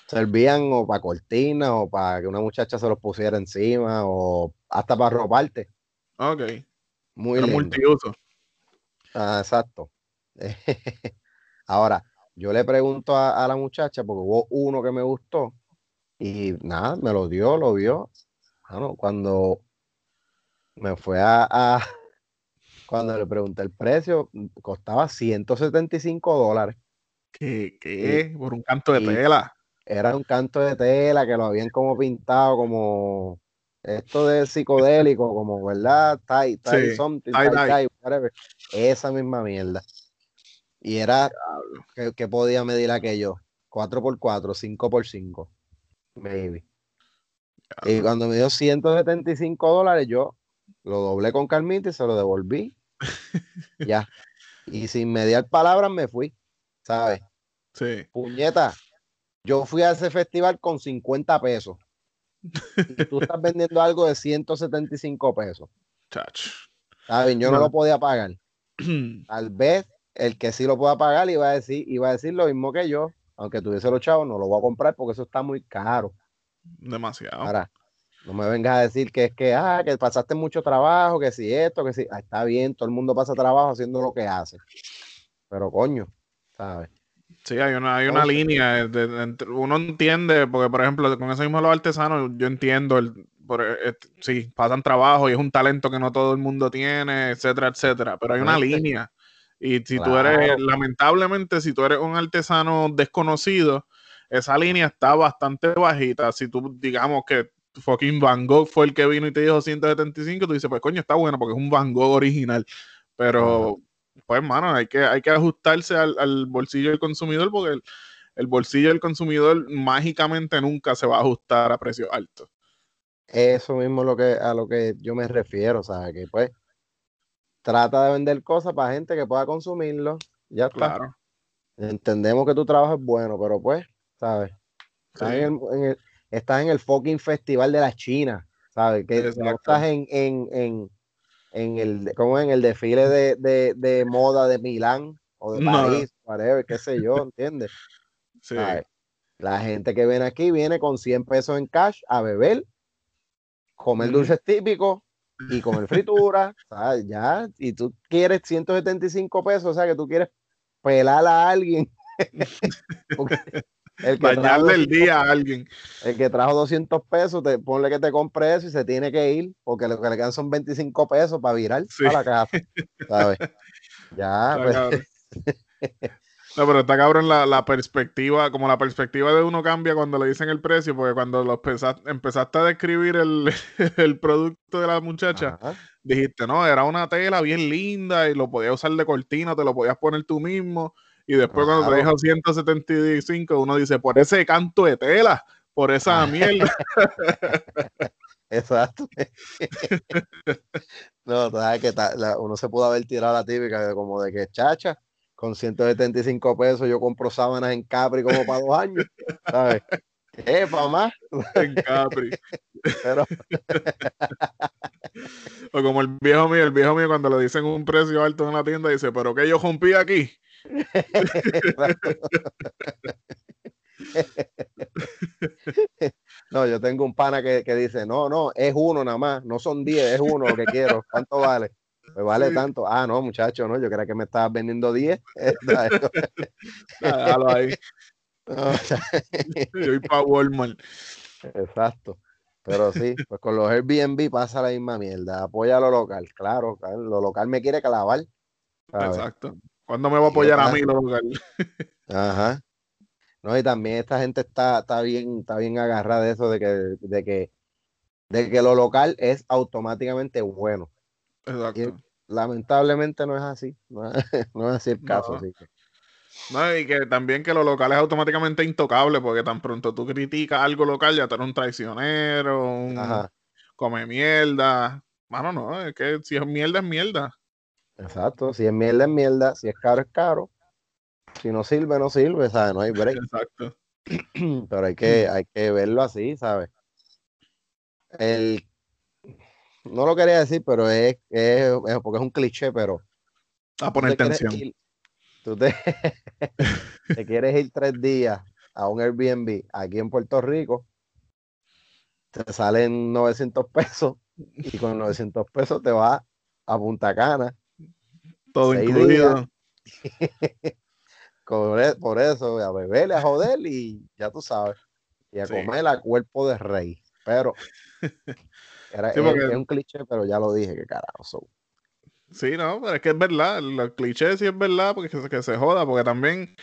servían 0.07 0.71
o 0.73 0.87
para 0.87 1.01
cortinas 1.01 1.71
o 1.73 1.89
para 1.89 2.21
que 2.21 2.27
una 2.27 2.41
muchacha 2.41 2.79
se 2.79 2.89
los 2.89 2.99
pusiera 2.99 3.37
encima 3.39 4.03
o 4.05 4.55
hasta 4.69 4.97
para 4.97 5.17
robarte. 5.17 5.71
Ok. 6.17 6.43
Muy 7.15 7.41
multiuso. 7.41 8.13
Ah, 9.15 9.39
exacto. 9.41 9.91
Ahora, 11.67 12.05
yo 12.35 12.53
le 12.53 12.65
pregunto 12.65 13.17
a, 13.17 13.47
la 13.47 13.57
muchacha, 13.57 14.05
porque 14.05 14.21
hubo 14.21 14.47
uno 14.51 14.83
que 14.83 14.93
me 14.93 15.03
gustó, 15.03 15.55
y 16.19 16.55
nada, 16.61 16.97
me 16.97 17.13
lo 17.13 17.29
dio, 17.29 17.57
lo 17.57 17.75
vio. 17.75 18.11
Bueno, 18.69 18.95
cuando 18.97 19.61
me 20.77 20.97
fue 20.97 21.19
a, 21.21 21.49
cuando 22.87 23.17
le 23.17 23.27
pregunté 23.27 23.63
el 23.63 23.71
precio, 23.71 24.31
costaba 24.63 25.09
175 25.09 26.39
dólares. 26.39 26.77
¿Qué? 27.31 27.79
¿Qué? 27.81 28.35
Por 28.37 28.55
un 28.55 28.63
canto 28.63 28.93
de 28.93 29.01
tela 29.01 29.55
era 29.93 30.17
un 30.17 30.23
canto 30.23 30.61
de 30.61 30.75
tela 30.75 31.27
que 31.27 31.37
lo 31.37 31.45
habían 31.45 31.69
como 31.69 31.97
pintado 31.97 32.57
como 32.57 33.39
esto 33.83 34.27
de 34.27 34.47
psicodélico, 34.47 35.35
como, 35.35 35.65
¿verdad? 35.65 36.19
Tai, 36.25 36.57
tai, 36.59 36.95
something, 36.95 37.33
tai, 37.33 37.87
whatever. 38.01 38.33
Esa 38.73 39.11
misma 39.11 39.43
mierda. 39.43 39.83
Y 40.81 40.99
era, 40.99 41.31
que, 42.17 42.29
podía 42.29 42.65
medir 42.65 42.91
aquello? 42.91 43.37
4x4, 43.71 44.55
5x5, 44.55 45.49
maybe. 46.15 46.65
Y 47.85 48.01
cuando 48.01 48.29
me 48.29 48.37
dio 48.37 48.51
175 48.51 49.69
dólares, 49.69 50.07
yo 50.09 50.37
lo 50.85 51.01
doblé 51.01 51.33
con 51.33 51.47
calmita 51.47 51.91
y 51.91 51.93
se 51.93 52.07
lo 52.07 52.17
devolví. 52.17 52.77
ya. 53.79 54.09
Y 54.67 54.89
sin 54.89 55.13
mediar 55.13 55.49
palabras 55.49 55.91
me 55.91 56.07
fui, 56.07 56.35
¿sabes? 56.83 57.21
Sí. 57.75 58.07
Puñeta, 58.13 58.75
yo 59.45 59.65
fui 59.67 59.83
a 59.83 59.93
ese 59.93 60.11
festival 60.11 60.59
con 60.59 60.79
50 60.79 61.41
pesos. 61.41 61.77
Y 62.77 63.05
tú 63.07 63.21
estás 63.21 63.41
vendiendo 63.41 63.81
algo 63.81 64.07
de 64.07 64.15
175 64.15 65.35
pesos. 65.35 65.69
¿Sabes? 67.07 67.39
Yo 67.39 67.51
no. 67.51 67.59
lo 67.59 67.71
podía 67.71 67.99
pagar. 67.99 68.33
Tal 69.27 69.51
vez 69.51 69.87
el 70.15 70.39
que 70.39 70.53
sí 70.53 70.65
lo 70.67 70.77
pueda 70.77 70.97
pagar 70.97 71.31
iba 71.31 71.51
a 71.51 71.55
decir, 71.55 71.85
iba 71.89 72.09
a 72.09 72.13
decir 72.13 72.35
lo 72.35 72.47
mismo 72.47 72.73
que 72.73 72.89
yo, 72.89 73.11
aunque 73.37 73.63
tuviese 73.63 73.91
los 73.91 74.01
chavos, 74.01 74.27
no 74.27 74.39
lo 74.39 74.47
voy 74.47 74.59
a 74.59 74.63
comprar 74.63 74.95
porque 74.95 75.13
eso 75.13 75.23
está 75.23 75.43
muy 75.43 75.63
caro. 75.63 76.13
Demasiado. 76.63 77.43
Ahora, 77.43 77.71
no 78.25 78.35
me 78.35 78.49
vengas 78.49 78.79
a 78.79 78.83
decir 78.83 79.11
que 79.11 79.25
es 79.25 79.35
que, 79.35 79.55
ah, 79.55 79.83
que 79.85 79.99
pasaste 79.99 80.35
mucho 80.35 80.63
trabajo, 80.63 81.19
que 81.19 81.33
si 81.33 81.53
esto, 81.53 81.85
que 81.85 81.93
si, 81.93 82.07
ah, 82.11 82.21
está 82.21 82.45
bien, 82.45 82.75
todo 82.75 82.89
el 82.89 82.95
mundo 82.95 83.15
pasa 83.15 83.33
trabajo 83.35 83.71
haciendo 83.71 84.01
lo 84.01 84.13
que 84.13 84.27
hace. 84.27 84.59
Pero 85.49 85.71
coño, 85.71 86.07
¿sabes? 86.53 86.89
Sí, 87.45 87.59
hay 87.59 87.75
una, 87.75 87.97
hay 87.97 88.09
una 88.09 88.25
línea. 88.25 88.89
uno 89.49 89.77
entiende, 89.77 90.47
porque 90.47 90.71
por 90.71 90.81
ejemplo, 90.81 91.19
con 91.19 91.31
eso 91.31 91.43
mismo 91.43 91.61
los 91.61 91.73
artesanos, 91.73 92.31
yo 92.37 92.47
entiendo, 92.47 92.99
el, 92.99 93.27
por, 93.47 93.63
eh, 93.63 93.95
sí, 94.21 94.53
pasan 94.55 94.83
trabajo 94.83 95.29
y 95.29 95.33
es 95.33 95.39
un 95.39 95.51
talento 95.51 95.91
que 95.91 95.99
no 95.99 96.13
todo 96.13 96.33
el 96.33 96.39
mundo 96.39 96.71
tiene, 96.71 97.31
etcétera, 97.31 97.69
etcétera. 97.69 98.17
Pero 98.19 98.35
hay 98.35 98.41
una 98.41 98.59
línea. 98.59 99.11
Y 99.59 99.79
si 99.79 99.99
tú 99.99 100.17
eres, 100.17 100.59
lamentablemente, 100.61 101.61
si 101.61 101.73
tú 101.73 101.85
eres 101.85 101.99
un 101.99 102.17
artesano 102.17 102.89
desconocido, 102.95 103.87
esa 104.29 104.57
línea 104.57 104.87
está 104.87 105.15
bastante 105.15 105.69
bajita. 105.69 106.33
Si 106.33 106.49
tú, 106.49 106.77
digamos 106.79 107.23
que 107.27 107.51
fucking 107.81 108.21
Van 108.21 108.47
Gogh 108.47 108.67
fue 108.67 108.87
el 108.87 108.95
que 108.95 109.07
vino 109.07 109.27
y 109.27 109.33
te 109.33 109.41
dijo 109.43 109.61
175, 109.61 110.47
tú 110.47 110.53
dices, 110.53 110.69
pues 110.69 110.81
coño, 110.81 111.01
está 111.01 111.15
bueno 111.15 111.39
porque 111.39 111.53
es 111.53 111.59
un 111.59 111.71
Van 111.71 111.93
Gogh 111.93 112.13
original. 112.13 112.65
Pero 113.17 113.79
pues, 114.27 114.43
mano, 114.43 114.75
hay 114.75 114.87
que, 114.87 115.05
hay 115.05 115.21
que 115.23 115.31
ajustarse 115.31 115.97
al, 115.97 116.47
bolsillo 116.47 116.91
del 116.91 116.99
consumidor 116.99 117.51
porque 117.51 117.81
el, 118.37 118.47
bolsillo 118.47 118.89
del 118.89 119.01
consumidor 119.01 119.69
mágicamente 119.71 120.61
nunca 120.61 120.95
se 120.95 121.07
va 121.07 121.19
a 121.19 121.21
ajustar 121.21 121.73
a 121.73 121.79
precios 121.79 122.09
altos. 122.13 122.49
Eso 123.27 123.77
mismo 123.77 124.05
lo 124.05 124.17
que, 124.17 124.35
a 124.35 124.53
lo 124.53 124.69
que 124.69 124.95
yo 124.99 125.15
me 125.15 125.27
refiero, 125.27 125.83
¿sabes? 125.83 126.13
Que 126.13 126.27
pues 126.31 126.51
trata 127.63 128.07
de 128.07 128.13
vender 128.13 128.43
cosas 128.43 128.75
para 128.75 128.93
gente 128.93 129.17
que 129.17 129.27
pueda 129.27 129.47
consumirlo. 129.47 130.19
Ya 130.51 130.67
está. 130.67 130.97
Claro. 130.97 131.17
Entendemos 131.79 132.47
que 132.47 132.55
tu 132.55 132.67
trabajo 132.67 132.95
es 132.95 133.01
bueno, 133.01 133.39
pero 133.41 133.61
pues, 133.61 133.87
¿sabes? 134.17 134.53
Estás, 135.15 135.35
en, 135.35 135.61
el, 135.73 135.99
estás 136.31 136.63
en 136.63 136.69
el 136.69 136.79
fucking 136.79 137.19
festival 137.19 137.73
de 137.73 137.81
la 137.81 137.93
China, 137.93 138.47
¿sabes? 138.71 139.07
Que 139.07 139.33
no 139.37 139.51
estás 139.51 139.83
en, 139.85 140.07
en 140.11 140.49
en 140.53 140.91
el, 141.53 142.13
como 142.17 142.39
en 142.39 142.51
el 142.51 142.63
desfile 142.63 143.09
de, 143.09 143.75
de, 143.77 144.05
moda 144.05 144.49
de 144.49 144.59
Milán 144.59 145.19
o 145.39 145.53
de 145.55 145.65
París, 145.65 146.13
whatever, 146.25 146.65
qué 146.65 146.79
sé 146.79 147.01
yo, 147.03 147.17
¿entiendes? 147.19 147.71
Sí. 148.45 148.57
La 149.39 149.61
gente 149.61 149.95
que 149.95 150.05
viene 150.05 150.25
aquí 150.25 150.51
viene 150.51 150.81
con 150.81 150.99
100 150.99 151.25
pesos 151.25 151.57
en 151.57 151.69
cash 151.69 152.01
a 152.09 152.23
beber, 152.23 152.65
comer 153.77 154.11
dulces 154.11 154.41
típicos 154.45 154.99
y 155.49 155.61
comer 155.61 155.87
fritura, 155.89 156.53
¿sabes? 156.69 157.07
Ya, 157.07 157.49
y 157.57 157.73
tú 157.73 157.95
quieres 158.09 158.41
175 158.45 159.45
pesos, 159.45 159.65
o 159.65 159.75
sea, 159.75 159.87
que 159.87 159.95
tú 159.95 160.09
quieres 160.09 160.29
pelar 160.83 161.25
a 161.25 161.51
alguien. 161.51 161.89
El 163.99 164.19
que 164.19 164.27
Bañarle 164.27 164.75
el 164.75 164.87
día 164.87 165.21
a 165.21 165.31
alguien. 165.31 165.69
El 166.05 166.17
que 166.17 166.31
trajo 166.31 166.55
200 166.55 167.03
pesos, 167.11 167.43
te, 167.43 167.59
ponle 167.59 167.91
que 167.91 167.99
te 167.99 168.11
compre 168.11 168.55
eso 168.55 168.67
y 168.67 168.71
se 168.71 168.85
tiene 168.85 169.13
que 169.13 169.33
ir, 169.33 169.53
porque 169.65 169.89
lo 169.89 170.01
que 170.01 170.09
le 170.09 170.17
quedan 170.17 170.33
son 170.33 170.51
25 170.51 171.09
pesos 171.09 171.41
para 171.41 171.55
virar 171.55 171.85
a 172.09 172.13
la 172.13 172.25
casa. 172.25 172.59
¿Sabes? 173.09 173.39
Ya, 174.15 174.59
pues. 174.63 175.09
No, 176.55 176.67
pero 176.67 176.81
está 176.81 176.99
cabrón 176.99 177.29
la, 177.29 177.47
la, 177.47 177.65
perspectiva, 177.65 178.51
como 178.51 178.69
la 178.69 178.77
perspectiva 178.77 179.33
de 179.33 179.43
uno 179.43 179.63
cambia 179.63 179.95
cuando 179.95 180.19
le 180.19 180.29
dicen 180.29 180.51
el 180.51 180.61
precio, 180.61 180.95
porque 180.95 181.15
cuando 181.15 181.43
lo 181.45 181.63
empezaste, 182.05 182.59
a 182.59 182.65
describir 182.65 183.17
el, 183.17 183.51
el, 183.97 184.19
producto 184.19 184.81
de 184.81 184.87
la 184.87 185.01
muchacha, 185.01 185.59
dijiste, 186.03 186.47
no, 186.47 186.67
era 186.67 186.85
una 186.85 187.09
tela 187.09 187.41
bien 187.41 187.71
linda 187.71 188.29
y 188.29 188.35
lo 188.35 188.51
podías 188.51 188.75
usar 188.75 188.93
de 188.93 189.07
cortina, 189.07 189.57
te 189.57 189.65
lo 189.65 189.75
podías 189.75 189.97
poner 189.97 190.25
tú 190.25 190.41
mismo. 190.41 190.95
Y 191.27 191.37
después 191.37 191.67
cuando 191.67 191.91
te 191.91 191.97
dijo 191.97 192.17
175, 192.17 193.61
uno 193.61 193.77
dice, 193.77 193.99
por 193.99 194.19
ese 194.19 194.45
canto 194.45 194.85
de 194.85 194.97
tela, 194.97 195.45
por 195.75 195.91
esa 195.91 196.27
mierda. 196.27 196.73
Exacto. 198.51 199.09
no, 201.25 201.51
sabes 201.51 201.81
que 201.81 201.93
uno 202.39 202.57
se 202.57 202.69
pudo 202.69 202.85
haber 202.85 203.05
tirado 203.07 203.33
la 203.33 203.45
típica 203.45 203.95
como 203.95 204.23
de 204.23 204.33
que 204.33 204.47
chacha, 204.49 204.99
con 205.35 205.55
175 205.55 206.57
pesos 206.57 206.89
yo 206.89 207.01
compro 207.01 207.31
sábanas 207.31 207.73
en 207.73 207.83
Capri 207.83 208.23
como 208.23 208.45
para 208.45 208.61
dos 208.61 208.79
años, 208.79 209.07
¿sabes? 209.51 209.83
¿Eh, 210.37 210.67
más? 210.67 211.13
En 211.55 211.75
Capri. 211.75 212.31
Pero... 213.03 213.25
o 215.73 215.83
como 215.83 216.01
el 216.01 216.09
viejo 216.21 216.49
mío, 216.49 216.65
el 216.65 216.71
viejo 216.71 216.95
mío 216.95 217.09
cuando 217.09 217.31
le 217.31 217.43
dicen 217.43 217.65
un 217.65 217.85
precio 217.85 218.23
alto 218.23 218.49
en 218.49 218.55
la 218.55 218.65
tienda 218.65 218.89
dice, 218.91 219.13
pero 219.13 219.35
que 219.35 219.49
yo 219.49 219.59
rompí 219.59 219.95
aquí. 219.95 220.31
no, 226.51 226.67
yo 226.67 226.81
tengo 226.81 227.05
un 227.05 227.15
pana 227.15 227.43
que, 227.43 227.63
dice, 227.75 228.07
no, 228.07 228.29
no, 228.29 228.51
es 228.55 228.73
uno 228.75 229.05
nada 229.05 229.19
más, 229.19 229.45
no 229.45 229.59
son 229.59 229.85
10, 229.85 230.15
es 230.15 230.21
uno 230.21 230.47
lo 230.47 230.57
que 230.57 230.65
quiero. 230.67 231.05
¿Cuánto 231.11 231.39
vale? 231.39 231.73
Me 232.17 232.23
vale 232.23 232.51
tanto. 232.51 232.87
Ah, 232.87 233.07
no, 233.07 233.23
muchacho, 233.23 233.69
no, 233.69 233.81
yo 233.81 233.89
creía 233.89 234.07
que 234.07 234.15
me 234.15 234.25
estabas 234.25 234.53
vendiendo 234.53 234.93
10. 234.93 235.21
Déjalo 237.01 237.01
ahí. 237.49 237.75
yo 238.47 239.87
voy 239.87 240.01
para 240.01 240.23
Walmart. 240.23 240.79
Exacto. 241.55 242.19
Pero 242.65 242.93
sí, 242.93 243.17
pues 243.29 243.41
con 243.41 243.57
los 243.57 243.69
Airbnb 243.69 244.31
pasa 244.31 244.63
la 244.63 244.69
misma 244.69 244.99
mierda. 244.99 245.45
Apoya 245.45 245.81
lo 245.81 245.91
local, 245.91 246.29
claro, 246.35 246.79
lo 246.81 247.21
local 247.21 247.49
me 247.49 247.61
quiere 247.61 247.83
clavar. 247.83 248.21
Exacto. 248.93 249.57
¿Cuándo 249.93 250.09
me 250.09 250.19
va 250.19 250.29
a 250.29 250.31
apoyar 250.31 250.59
a 250.59 250.73
mí 250.73 250.81
lo 250.81 251.03
local? 251.03 251.21
Ajá. 252.09 252.63
No, 253.43 253.59
y 253.59 253.63
también 253.63 253.97
esta 253.97 254.19
gente 254.21 254.41
está, 254.41 254.79
está 254.79 255.03
bien, 255.03 255.41
está 255.41 255.59
bien 255.59 255.79
agarrada 255.79 256.23
de 256.23 256.31
eso 256.31 256.49
de 256.49 256.59
que, 256.59 256.67
de 256.67 257.25
que, 257.25 257.53
de 258.31 258.51
que 258.51 258.63
lo 258.63 258.75
local 258.75 259.15
es 259.19 259.45
automáticamente 259.49 260.41
bueno. 260.41 260.91
Exacto. 261.45 261.95
lamentablemente 262.27 263.27
no 263.27 263.37
es 263.37 263.43
así. 263.43 263.77
No 263.91 264.11
es, 264.11 264.15
así 264.81 264.93
el 264.93 265.05
caso. 265.05 265.39
No, 266.53 266.75
y 266.75 266.87
que 266.87 267.05
también 267.05 267.43
que 267.43 267.53
lo 267.53 267.63
local 267.63 267.93
es 267.93 267.99
automáticamente 267.99 268.65
intocable, 268.65 269.21
porque 269.21 269.43
tan 269.43 269.61
pronto 269.61 269.95
tú 269.95 270.07
criticas 270.07 270.63
algo 270.63 270.87
local, 270.87 271.15
ya 271.17 271.29
tú 271.29 271.35
eres 271.35 271.49
un 271.49 271.53
traicionero, 271.53 272.65
un 272.65 272.99
come 273.77 274.07
mierda. 274.07 275.05
Mano, 275.29 275.53
no, 275.53 275.83
es 275.83 275.93
que 275.93 276.19
si 276.23 276.37
es 276.37 276.47
mierda, 276.47 276.79
es 276.79 276.85
mierda. 276.87 277.35
Exacto, 277.99 278.53
si 278.53 278.67
es 278.67 278.73
mierda, 278.73 279.05
es 279.05 279.11
mierda, 279.11 279.55
si 279.55 279.69
es 279.69 279.75
caro, 279.75 280.03
es 280.03 280.09
caro. 280.13 280.51
Si 281.41 281.51
no 281.51 281.65
sirve, 281.65 281.99
no 281.99 282.11
sirve, 282.11 282.51
¿sabes? 282.51 282.75
No 282.75 282.81
hay 282.81 282.91
break. 282.91 283.17
Exacto. 283.17 283.77
Pero 284.69 284.87
hay 284.87 284.95
que, 284.95 285.29
hay 285.29 285.45
que 285.47 285.71
verlo 285.71 286.03
así, 286.03 286.37
¿sabes? 286.37 286.71
El, 288.19 288.67
no 289.85 290.07
lo 290.07 290.15
quería 290.15 290.39
decir, 290.39 290.63
pero 290.65 290.89
es, 290.91 291.17
es, 291.31 291.73
porque 292.03 292.19
es 292.19 292.23
un 292.23 292.31
cliché, 292.31 292.73
pero. 292.73 293.01
A 293.81 293.93
poner 293.93 294.17
tensión. 294.17 294.53
tú 295.43 295.57
te, 295.57 295.75
te 297.17 297.27
quieres 297.27 297.57
ir 297.59 297.71
tres 297.73 297.95
días 298.01 298.43
a 298.75 298.89
un 298.89 299.01
Airbnb 299.01 299.65
aquí 299.73 299.99
en 299.99 300.11
Puerto 300.11 300.41
Rico, 300.41 300.87
te 302.31 302.53
salen 302.53 303.13
900 303.13 303.67
pesos 303.71 304.17
y 304.37 304.79
con 304.79 304.99
900 304.99 305.47
pesos 305.51 305.83
te 305.83 305.91
vas 305.91 306.23
a 306.67 306.79
Punta 306.79 307.15
Cana. 307.15 307.55
Todo 308.53 308.75
incluido. 308.75 309.49
E, 311.53 311.95
por, 311.97 312.19
eso, 312.19 312.59
a 312.61 312.73
beberle, 312.73 313.15
a 313.15 313.21
joder 313.21 313.59
y 313.67 314.09
ya 314.17 314.31
tú 314.31 314.41
sabes. 314.41 314.79
Y 315.31 315.41
a 315.41 315.47
comer 315.47 315.87
a 315.87 316.01
cuerpo 316.01 316.49
de 316.49 316.57
rey. 316.57 317.03
Pero 317.27 317.53
era, 318.93 319.11
es, 319.11 319.19
un 319.19 319.67
cliché, 319.67 320.05
pero 320.09 320.25
ya 320.25 320.39
lo 320.39 320.55
dije, 320.55 320.75
que 320.75 320.87
carajo. 320.87 321.49
Sí, 322.31 322.57
no, 322.57 322.81
pero 322.81 322.95
es 322.95 323.03
que 323.03 323.11
es 323.11 323.19
verdad. 323.19 323.61
Los 323.61 323.91
clichés 323.91 324.39
sí 324.39 324.47
es 324.47 324.57
verdad, 324.57 324.95
porque 324.95 325.11
que, 325.11 325.29
que 325.29 325.43
se 325.43 325.57
joda, 325.57 325.85
porque 325.85 326.05
también 326.05 326.57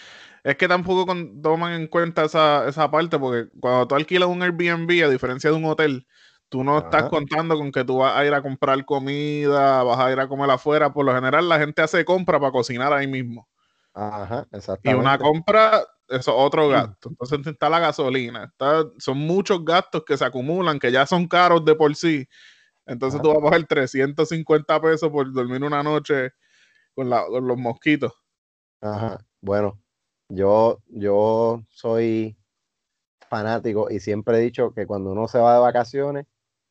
es 0.44 0.56
que 0.56 0.68
tampoco 0.68 1.14
toman 1.42 1.74
en 1.74 1.88
cuenta 1.88 2.26
esa, 2.26 2.68
esa, 2.68 2.90
parte, 2.90 3.20
porque 3.20 3.52
cuando 3.60 3.88
tú 3.88 3.96
alquilas 3.96 4.30
un 4.30 4.42
Airbnb, 4.42 5.04
a 5.04 5.10
diferencia 5.10 5.52
de 5.52 5.56
un 5.56 5.66
hotel, 5.66 6.08
tú 6.50 6.64
no 6.64 6.80
estás 6.80 7.04
contando 7.10 7.58
con 7.58 7.72
que 7.72 7.86
tú 7.86 8.00
vas 8.00 8.18
a 8.18 8.26
ir 8.26 8.34
a 8.34 8.42
comprar 8.42 8.84
comida, 8.84 9.84
vas 9.84 10.00
a 10.00 10.12
ir 10.12 10.20
a 10.20 10.28
comer 10.28 10.50
afuera. 10.50 10.92
Por 10.92 11.06
lo 11.06 11.14
general, 11.14 11.48
la 11.48 11.60
gente 11.60 11.82
hace 11.82 12.04
compra 12.04 12.40
para 12.40 12.52
cocinar 12.52 12.92
ahí 12.92 13.08
mismo. 13.08 13.48
Ajá, 13.94 14.48
exactamente. 14.52 14.90
Y 14.90 14.94
una 14.94 15.18
compra, 15.18 15.84
eso 16.08 16.36
otro 16.36 16.68
gasto. 16.70 17.10
Entonces 17.10 17.46
está 17.46 17.70
la 17.70 17.80
gasolina. 17.80 18.54
son 18.98 19.18
muchos 19.20 19.64
gastos 19.64 20.04
que 20.06 20.18
se 20.18 20.26
acumulan, 20.26 20.80
que 20.80 20.92
ya 20.92 21.06
son 21.06 21.28
caros 21.28 21.64
de 21.64 21.76
por 21.76 21.96
sí. 21.96 22.28
Entonces 22.86 23.22
tú 23.22 23.30
vas 23.30 23.38
a 23.38 23.42
pagar 23.42 23.64
350 23.68 24.82
pesos 24.82 25.10
por 25.10 25.32
dormir 25.32 25.64
una 25.64 25.84
noche 25.84 26.32
con, 26.96 27.10
con 27.10 27.48
los 27.48 27.58
mosquitos. 27.58 28.12
Ajá. 28.82 29.24
Bueno, 29.42 29.80
yo, 30.30 30.80
yo 30.88 31.64
soy 31.70 32.36
fanático 33.30 33.90
y 33.92 34.00
siempre 34.00 34.38
he 34.38 34.42
dicho 34.42 34.74
que 34.74 34.88
cuando 34.88 35.12
uno 35.12 35.28
se 35.28 35.38
va 35.38 35.54
de 35.54 35.60
vacaciones, 35.60 36.26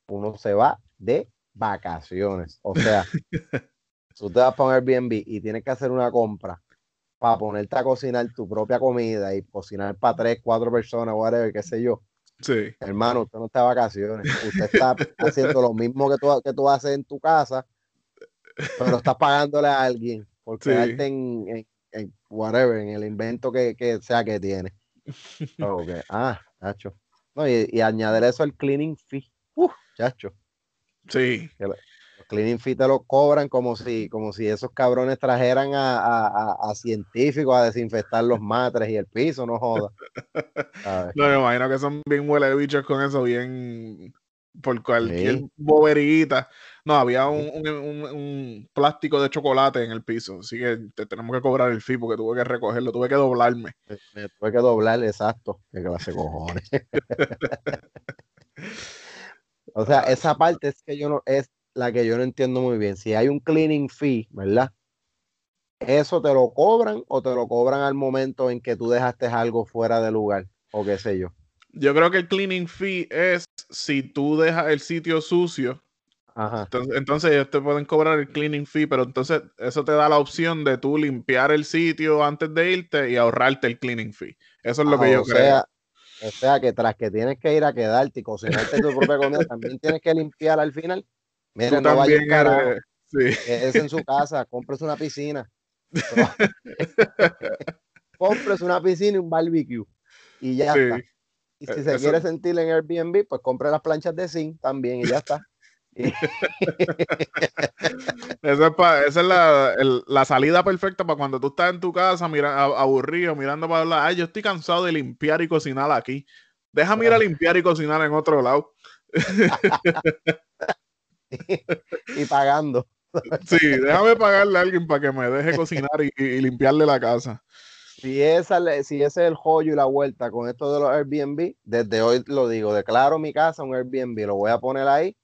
uno 0.09 0.37
se 0.37 0.55
va 0.55 0.81
de 0.99 1.29
vacaciones. 1.55 2.59
O 2.63 2.75
sea, 2.75 3.05
tú 4.17 4.31
te 4.31 4.41
vas 4.41 4.53
a 4.53 4.57
poner 4.57 4.77
Airbnb 4.77 5.13
y 5.13 5.41
tienes 5.41 5.63
que 5.63 5.71
hacer 5.71 5.91
una 5.91 6.11
compra 6.11 6.61
para 7.19 7.37
ponerte 7.37 7.77
a 7.77 7.83
cocinar 7.83 8.33
tu 8.33 8.49
propia 8.49 8.79
comida 8.79 9.35
y 9.35 9.43
cocinar 9.43 9.97
para 9.97 10.17
tres, 10.17 10.39
cuatro 10.43 10.71
personas, 10.71 11.15
whatever, 11.17 11.53
qué 11.53 11.63
sé 11.63 11.83
yo. 11.83 12.03
Sí. 12.41 12.69
Hermano, 12.79 13.23
usted 13.23 13.39
no 13.39 13.47
está 13.47 13.61
de 13.61 13.67
vacaciones. 13.67 14.45
Usted 14.47 14.71
está 14.73 14.95
haciendo 15.19 15.61
lo 15.61 15.75
mismo 15.75 16.09
que 16.09 16.17
tú, 16.17 16.41
que 16.45 16.53
tú 16.53 16.69
haces 16.69 16.93
en 16.93 17.05
tu 17.05 17.19
casa, 17.19 17.67
pero 18.79 18.99
estás 18.99 19.17
pagándole 19.17 19.67
a 19.67 19.83
alguien 19.83 20.27
por 20.45 20.59
quedarte 20.61 21.07
en, 21.07 21.67
en, 21.93 22.15
whatever, 22.31 22.79
en 22.79 22.91
el 22.91 23.05
invento 23.05 23.51
que, 23.51 23.75
que 23.75 24.01
sea 24.01 24.25
que 24.25 24.39
tiene. 24.41 24.73
Okay. 25.59 26.03
Ah, 26.11 26.39
chacho. 26.61 26.95
No, 27.35 27.49
y, 27.49 27.67
y, 27.73 27.81
añadir 27.81 28.25
eso 28.25 28.43
al 28.43 28.55
cleaning 28.55 28.97
fee. 28.97 29.33
Uf, 29.55 29.73
chacho. 29.99 30.33
Sí 31.09 31.51
cleaning 32.29 32.59
fee 32.59 32.77
te 32.77 32.87
lo 32.87 33.03
cobran 33.05 33.49
como 33.49 33.75
si, 33.75 34.09
como 34.09 34.33
si 34.33 34.47
esos 34.47 34.71
cabrones 34.73 35.19
trajeran 35.19 35.71
a, 35.75 36.73
científicos 36.75 37.57
a 37.57 37.65
desinfectar 37.65 38.23
los 38.23 38.41
matres 38.41 38.91
y 38.91 38.97
el 38.97 39.07
piso, 39.07 39.47
no 39.47 39.59
joda. 39.59 39.91
No, 41.15 41.29
me 41.29 41.35
imagino 41.35 41.69
que 41.69 41.79
son 41.79 42.03
bien 42.07 42.29
huele 42.29 42.55
bichos 42.55 42.85
con 42.85 43.03
eso, 43.03 43.23
bien 43.23 44.13
por 44.63 44.81
cualquier 44.83 45.43
boberita. 45.57 46.49
No, 46.85 46.95
había 46.95 47.27
un, 47.27 48.69
plástico 48.73 49.21
de 49.21 49.31
chocolate 49.31 49.85
en 49.85 49.91
el 49.91 50.05
piso, 50.05 50.39
así 50.41 50.59
que 50.59 50.79
te 50.95 51.07
tenemos 51.07 51.35
que 51.35 51.43
cobrar 51.43 51.73
el 51.73 51.83
fee 51.83 51.99
porque 51.99 52.17
tuve 52.17 52.37
que 52.37 52.45
recogerlo, 52.45 52.93
tuve 52.93 53.09
que 53.09 53.17
doblarme. 53.17 53.73
Me, 54.15 54.29
tuve 54.29 54.53
que 54.53 54.59
doblar, 54.59 55.03
exacto. 55.03 55.61
Qué 55.73 55.83
clase 55.83 56.13
cojones. 56.13 56.71
o 59.75 59.87
sea, 59.87 60.01
esa 60.01 60.35
parte 60.37 60.69
es 60.69 60.83
que 60.83 60.99
yo 60.99 61.09
no, 61.09 61.23
es, 61.27 61.51
la 61.75 61.93
que 61.93 62.05
yo 62.07 62.17
no 62.17 62.25
entiendo 62.25 62.61
muy 62.61 62.77
bien. 62.77 62.97
Si 62.97 63.15
hay 63.15 63.29
un 63.29 63.41
cleaning 63.41 63.89
fee, 63.89 64.29
¿verdad? 64.31 64.73
¿Eso 65.81 66.21
te 66.21 66.35
lo 66.35 66.53
cobran 66.53 67.05
o 67.07 67.23
te 67.23 67.35
lo 67.35 67.47
cobran 67.47 67.81
al 67.81 67.95
momento 67.95 68.51
en 68.51 68.61
que 68.61 68.77
tú 68.77 68.91
dejaste 68.91 69.27
algo 69.27 69.65
fuera 69.65 70.01
de 70.01 70.11
lugar? 70.11 70.47
O 70.73 70.85
qué 70.85 70.99
sé 70.99 71.19
yo. 71.19 71.29
Yo 71.71 71.95
creo 71.95 72.11
que 72.11 72.19
el 72.19 72.29
cleaning 72.29 72.67
fee 72.67 73.07
es 73.11 73.45
si 73.71 74.03
tú 74.03 74.37
dejas 74.37 74.69
el 74.69 74.81
sitio 74.81 75.21
sucio. 75.21 75.83
Ajá. 76.35 76.69
Entonces, 76.95 77.33
ellos 77.33 77.51
te 77.51 77.61
pueden 77.61 77.85
cobrar 77.85 78.19
el 78.19 78.29
cleaning 78.29 78.67
fee, 78.67 78.87
pero 78.87 79.03
entonces 79.03 79.43
eso 79.59 79.85
te 79.85 79.93
da 79.93 80.09
la 80.09 80.19
opción 80.19 80.65
de 80.65 80.79
tú 80.79 80.97
limpiar 80.97 81.53
el 81.53 81.65
sitio 81.65 82.25
antes 82.25 82.53
de 82.55 82.73
irte 82.73 83.11
y 83.11 83.17
ahorrarte 83.17 83.67
el 83.67 83.79
cleaning 83.79 84.13
fee. 84.13 84.37
Eso 84.63 84.83
es 84.83 84.89
lo 84.89 85.01
que 85.01 85.13
yo 85.13 85.23
creo. 85.23 85.65
O 86.23 86.31
sea 86.31 86.61
que 86.61 86.73
tras 86.73 86.97
que 86.97 87.11
tienes 87.11 87.39
que 87.39 87.55
ir 87.55 87.65
a 87.65 87.73
quedarte 87.73 88.21
y 88.21 88.23
cocinarte 88.23 88.81
tu 88.81 88.97
propia 88.97 89.19
comida, 89.19 89.45
también 89.49 89.79
tienes 89.79 90.01
que 90.01 90.15
limpiar 90.15 90.59
al 90.59 90.73
final. 90.73 91.07
Mira, 91.55 91.81
no 91.81 91.97
vaya 91.97 92.19
carajo. 92.27 92.81
Es 93.13 93.75
en 93.75 93.89
su 93.89 94.05
casa, 94.05 94.45
cómprese 94.45 94.85
una 94.85 94.97
piscina. 94.97 95.49
cómprese 98.19 98.65
una 98.65 98.83
piscina 98.83 99.17
y 99.17 99.19
un 99.19 99.31
barbecue. 99.31 99.85
Y 100.41 100.57
ya 100.57 100.75
está. 100.75 101.01
Y 101.61 101.67
si 101.67 101.83
se 101.83 101.97
quiere 101.97 102.21
sentir 102.21 102.59
en 102.59 102.71
Airbnb, 102.71 103.27
pues 103.27 103.41
compre 103.43 103.71
las 103.71 103.81
planchas 103.81 104.15
de 104.15 104.29
zinc 104.29 104.61
también 104.61 105.01
y 105.01 105.07
ya 105.07 105.19
está. 105.19 105.45
esa 108.43 108.75
es, 109.07 109.17
la, 109.17 109.75
la, 110.07 110.25
salida 110.25 110.63
perfecta 110.63 111.05
para 111.05 111.17
cuando 111.17 111.41
tú 111.41 111.49
estás 111.49 111.75
en 111.75 111.81
tu 111.81 111.93
casa 111.93 112.29
mira, 112.29 112.63
aburrido, 112.63 113.35
mirando 113.35 113.69
para 113.69 113.81
hablar. 113.81 114.07
Ay, 114.07 114.15
yo 114.17 114.27
estoy 114.27 114.43
cansado 114.43 114.85
de 114.85 114.93
limpiar 114.93 115.43
y 115.43 115.49
cocinar 115.49 115.91
aquí. 115.91 116.25
Déjame 116.73 117.07
ir 117.07 117.13
a 117.13 117.19
limpiar 117.19 117.57
y 117.57 117.63
cocinar 117.63 118.01
en 118.03 118.13
otro 118.13 118.43
lado. 118.43 118.75
y 122.17 122.25
pagando. 122.27 122.87
Sí, 123.47 123.59
déjame 123.59 124.15
pagarle 124.15 124.59
a 124.59 124.63
alguien 124.63 124.87
para 124.87 125.01
que 125.01 125.11
me 125.11 125.29
deje 125.31 125.57
cocinar 125.57 125.91
y, 126.01 126.13
limpiarle 126.41 126.87
la 126.87 127.01
casa. 127.01 127.43
Si, 127.97 128.23
esa, 128.23 128.61
si 128.85 129.03
ese 129.03 129.23
es 129.23 129.29
el 129.29 129.35
joyo 129.35 129.73
y 129.73 129.77
la 129.77 129.87
vuelta 129.87 130.31
con 130.31 130.49
esto 130.49 130.73
de 130.73 130.79
los 130.79 130.91
Airbnb, 130.91 131.57
desde 131.65 132.03
hoy 132.03 132.23
lo 132.27 132.49
digo, 132.49 132.73
declaro 132.73 133.19
mi 133.19 133.33
casa 133.33 133.65
un 133.65 133.75
Airbnb, 133.75 134.17
lo 134.27 134.37
voy 134.37 134.53
a 134.53 134.59
poner 134.59 134.87
ahí 134.87 135.17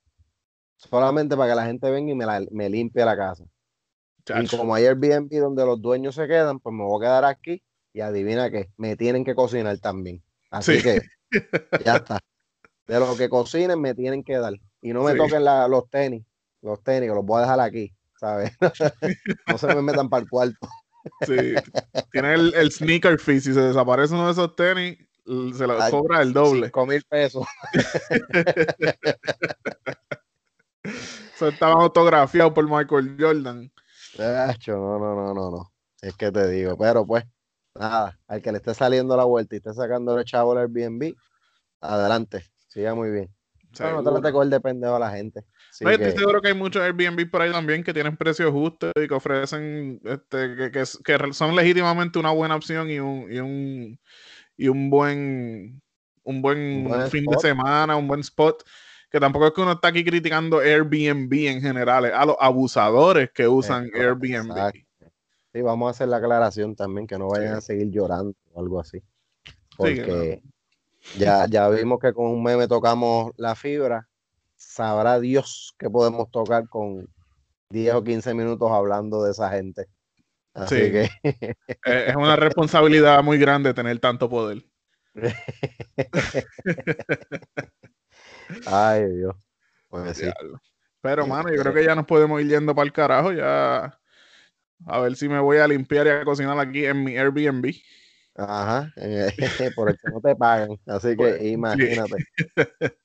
solamente 0.88 1.36
para 1.36 1.50
que 1.50 1.56
la 1.56 1.66
gente 1.66 1.90
venga 1.90 2.12
y 2.12 2.14
me, 2.14 2.26
me 2.50 2.70
limpie 2.70 3.04
la 3.04 3.16
casa. 3.16 3.44
Y 4.42 4.48
como 4.48 4.74
hay 4.74 4.86
Airbnb 4.86 5.30
donde 5.38 5.66
los 5.66 5.80
dueños 5.80 6.14
se 6.14 6.26
quedan, 6.26 6.58
pues 6.58 6.74
me 6.74 6.82
voy 6.82 7.04
a 7.04 7.08
quedar 7.08 7.24
aquí 7.24 7.62
y 7.92 8.00
adivina 8.00 8.50
que 8.50 8.70
me 8.76 8.96
tienen 8.96 9.24
que 9.24 9.34
cocinar 9.34 9.78
también. 9.78 10.22
Así 10.50 10.82
que 10.82 11.02
ya 11.84 11.96
está. 11.96 12.20
De 12.86 13.00
lo 13.00 13.16
que 13.16 13.28
cocinen 13.28 13.80
me 13.80 13.94
tienen 13.94 14.24
que 14.24 14.38
dar. 14.38 14.54
Y 14.80 14.92
no 14.92 15.02
me 15.02 15.14
toquen 15.14 15.44
los 15.44 15.90
tenis, 15.90 16.24
los 16.62 16.82
tenis, 16.82 17.08
que 17.08 17.14
los 17.14 17.24
voy 17.24 17.38
a 17.38 17.42
dejar 17.42 17.60
aquí, 17.60 17.94
¿sabes? 18.18 18.52
no 19.48 19.58
se 19.58 19.66
me 19.68 19.82
metan 19.82 20.08
para 20.08 20.22
el 20.22 20.28
cuarto. 20.28 20.68
sí, 21.26 21.54
tiene 22.12 22.34
el, 22.34 22.70
sneaker 22.70 23.18
fee, 23.18 23.40
si 23.40 23.54
se 23.54 23.60
desaparece 23.60 24.14
uno 24.14 24.26
de 24.26 24.32
esos 24.32 24.56
tenis, 24.56 24.98
se 25.56 25.66
lo 25.66 25.78
cobra 25.90 26.20
el 26.20 26.34
doble. 26.34 26.66
Cinco 26.66 26.86
mil 26.86 27.02
pesos. 27.08 27.46
Eso 30.84 31.48
estaba 31.48 31.82
autografiado 31.82 32.52
por 32.52 32.64
Michael 32.68 33.16
Jordan. 33.18 33.72
No, 34.18 34.98
no, 34.98 35.14
no, 35.14 35.34
no, 35.34 35.50
no. 35.50 35.72
Es 36.00 36.14
que 36.16 36.30
te 36.30 36.48
digo, 36.48 36.76
pero 36.76 37.06
pues, 37.06 37.24
nada, 37.74 38.18
al 38.28 38.42
que 38.42 38.52
le 38.52 38.58
esté 38.58 38.74
saliendo 38.74 39.16
la 39.16 39.24
vuelta 39.24 39.54
y 39.54 39.58
esté 39.58 39.72
sacando 39.72 40.18
el 40.18 40.24
chavo 40.24 40.52
al 40.52 40.58
Airbnb, 40.58 41.14
adelante, 41.80 42.44
siga 42.68 42.94
muy 42.94 43.10
bien. 43.10 43.34
No, 43.80 44.02
no 44.02 44.12
trate 44.12 44.32
con 44.32 44.44
el 44.44 44.50
dependejo 44.50 44.94
a 44.94 45.00
la 45.00 45.10
gente. 45.10 45.44
estoy 45.70 46.12
seguro 46.12 46.40
que 46.40 46.48
hay 46.48 46.54
muchos 46.54 46.82
Airbnb 46.82 47.28
por 47.28 47.42
ahí 47.42 47.50
también 47.50 47.82
que 47.82 47.92
tienen 47.92 48.16
precios 48.16 48.52
justos 48.52 48.92
y 48.94 49.08
que 49.08 49.14
ofrecen, 49.14 50.00
este, 50.04 50.70
que, 50.70 50.84
son 51.32 51.56
legítimamente 51.56 52.18
una 52.18 52.30
buena 52.30 52.54
opción 52.54 52.90
y 52.90 53.00
un, 53.00 53.32
y 53.32 53.38
un, 53.38 53.98
y 54.56 54.68
un 54.68 54.90
buen, 54.90 55.82
un 56.22 56.42
buen, 56.42 57.10
fin 57.10 57.24
de 57.24 57.38
semana, 57.38 57.96
un 57.96 58.06
buen 58.06 58.20
spot. 58.20 58.62
Que 59.14 59.20
tampoco 59.20 59.46
es 59.46 59.52
que 59.52 59.60
uno 59.60 59.70
está 59.70 59.86
aquí 59.86 60.04
criticando 60.04 60.58
Airbnb 60.58 61.32
en 61.46 61.60
general, 61.60 62.06
a 62.06 62.26
los 62.26 62.34
abusadores 62.40 63.30
que 63.30 63.46
usan 63.46 63.88
Airbnb. 63.94 64.72
Sí, 65.52 65.62
vamos 65.62 65.86
a 65.86 65.90
hacer 65.92 66.08
la 66.08 66.16
aclaración 66.16 66.74
también, 66.74 67.06
que 67.06 67.16
no 67.16 67.28
vayan 67.28 67.54
a 67.54 67.60
seguir 67.60 67.92
llorando 67.92 68.34
o 68.52 68.58
algo 68.58 68.80
así. 68.80 69.00
Porque 69.76 70.42
ya, 71.16 71.46
ya 71.48 71.68
vimos 71.68 72.00
que 72.00 72.12
con 72.12 72.26
un 72.26 72.42
meme 72.42 72.66
tocamos 72.66 73.30
la 73.36 73.54
fibra. 73.54 74.08
Sabrá 74.56 75.20
Dios 75.20 75.76
que 75.78 75.88
podemos 75.88 76.28
tocar 76.32 76.68
con 76.68 77.08
10 77.70 77.94
o 77.94 78.02
15 78.02 78.34
minutos 78.34 78.68
hablando 78.72 79.22
de 79.22 79.30
esa 79.30 79.48
gente. 79.48 79.86
Así 80.54 80.90
que. 80.90 81.08
es 81.84 82.16
una 82.16 82.34
responsabilidad 82.34 83.22
muy 83.22 83.38
grande 83.38 83.74
tener 83.74 83.96
tanto 84.00 84.28
poder. 84.28 84.64
Ay, 88.66 89.08
Dios. 89.08 89.34
Pues 89.88 90.16
sí. 90.16 90.26
Pero, 91.00 91.26
mano, 91.26 91.50
yo 91.54 91.60
creo 91.60 91.74
que 91.74 91.84
ya 91.84 91.94
nos 91.94 92.06
podemos 92.06 92.40
ir 92.40 92.48
yendo 92.48 92.74
para 92.74 92.86
el 92.86 92.92
carajo. 92.92 93.32
Ya. 93.32 93.98
A 94.86 95.00
ver 95.00 95.16
si 95.16 95.28
me 95.28 95.40
voy 95.40 95.58
a 95.58 95.68
limpiar 95.68 96.06
y 96.06 96.10
a 96.10 96.24
cocinar 96.24 96.58
aquí 96.58 96.84
en 96.84 97.04
mi 97.04 97.16
Airbnb. 97.16 97.74
Ajá, 98.36 98.92
por 99.76 99.96
que 99.96 100.10
no 100.10 100.20
te 100.20 100.34
pagan. 100.36 100.78
Así 100.86 101.08
que 101.10 101.16
pues, 101.16 101.42
imagínate. 101.42 102.16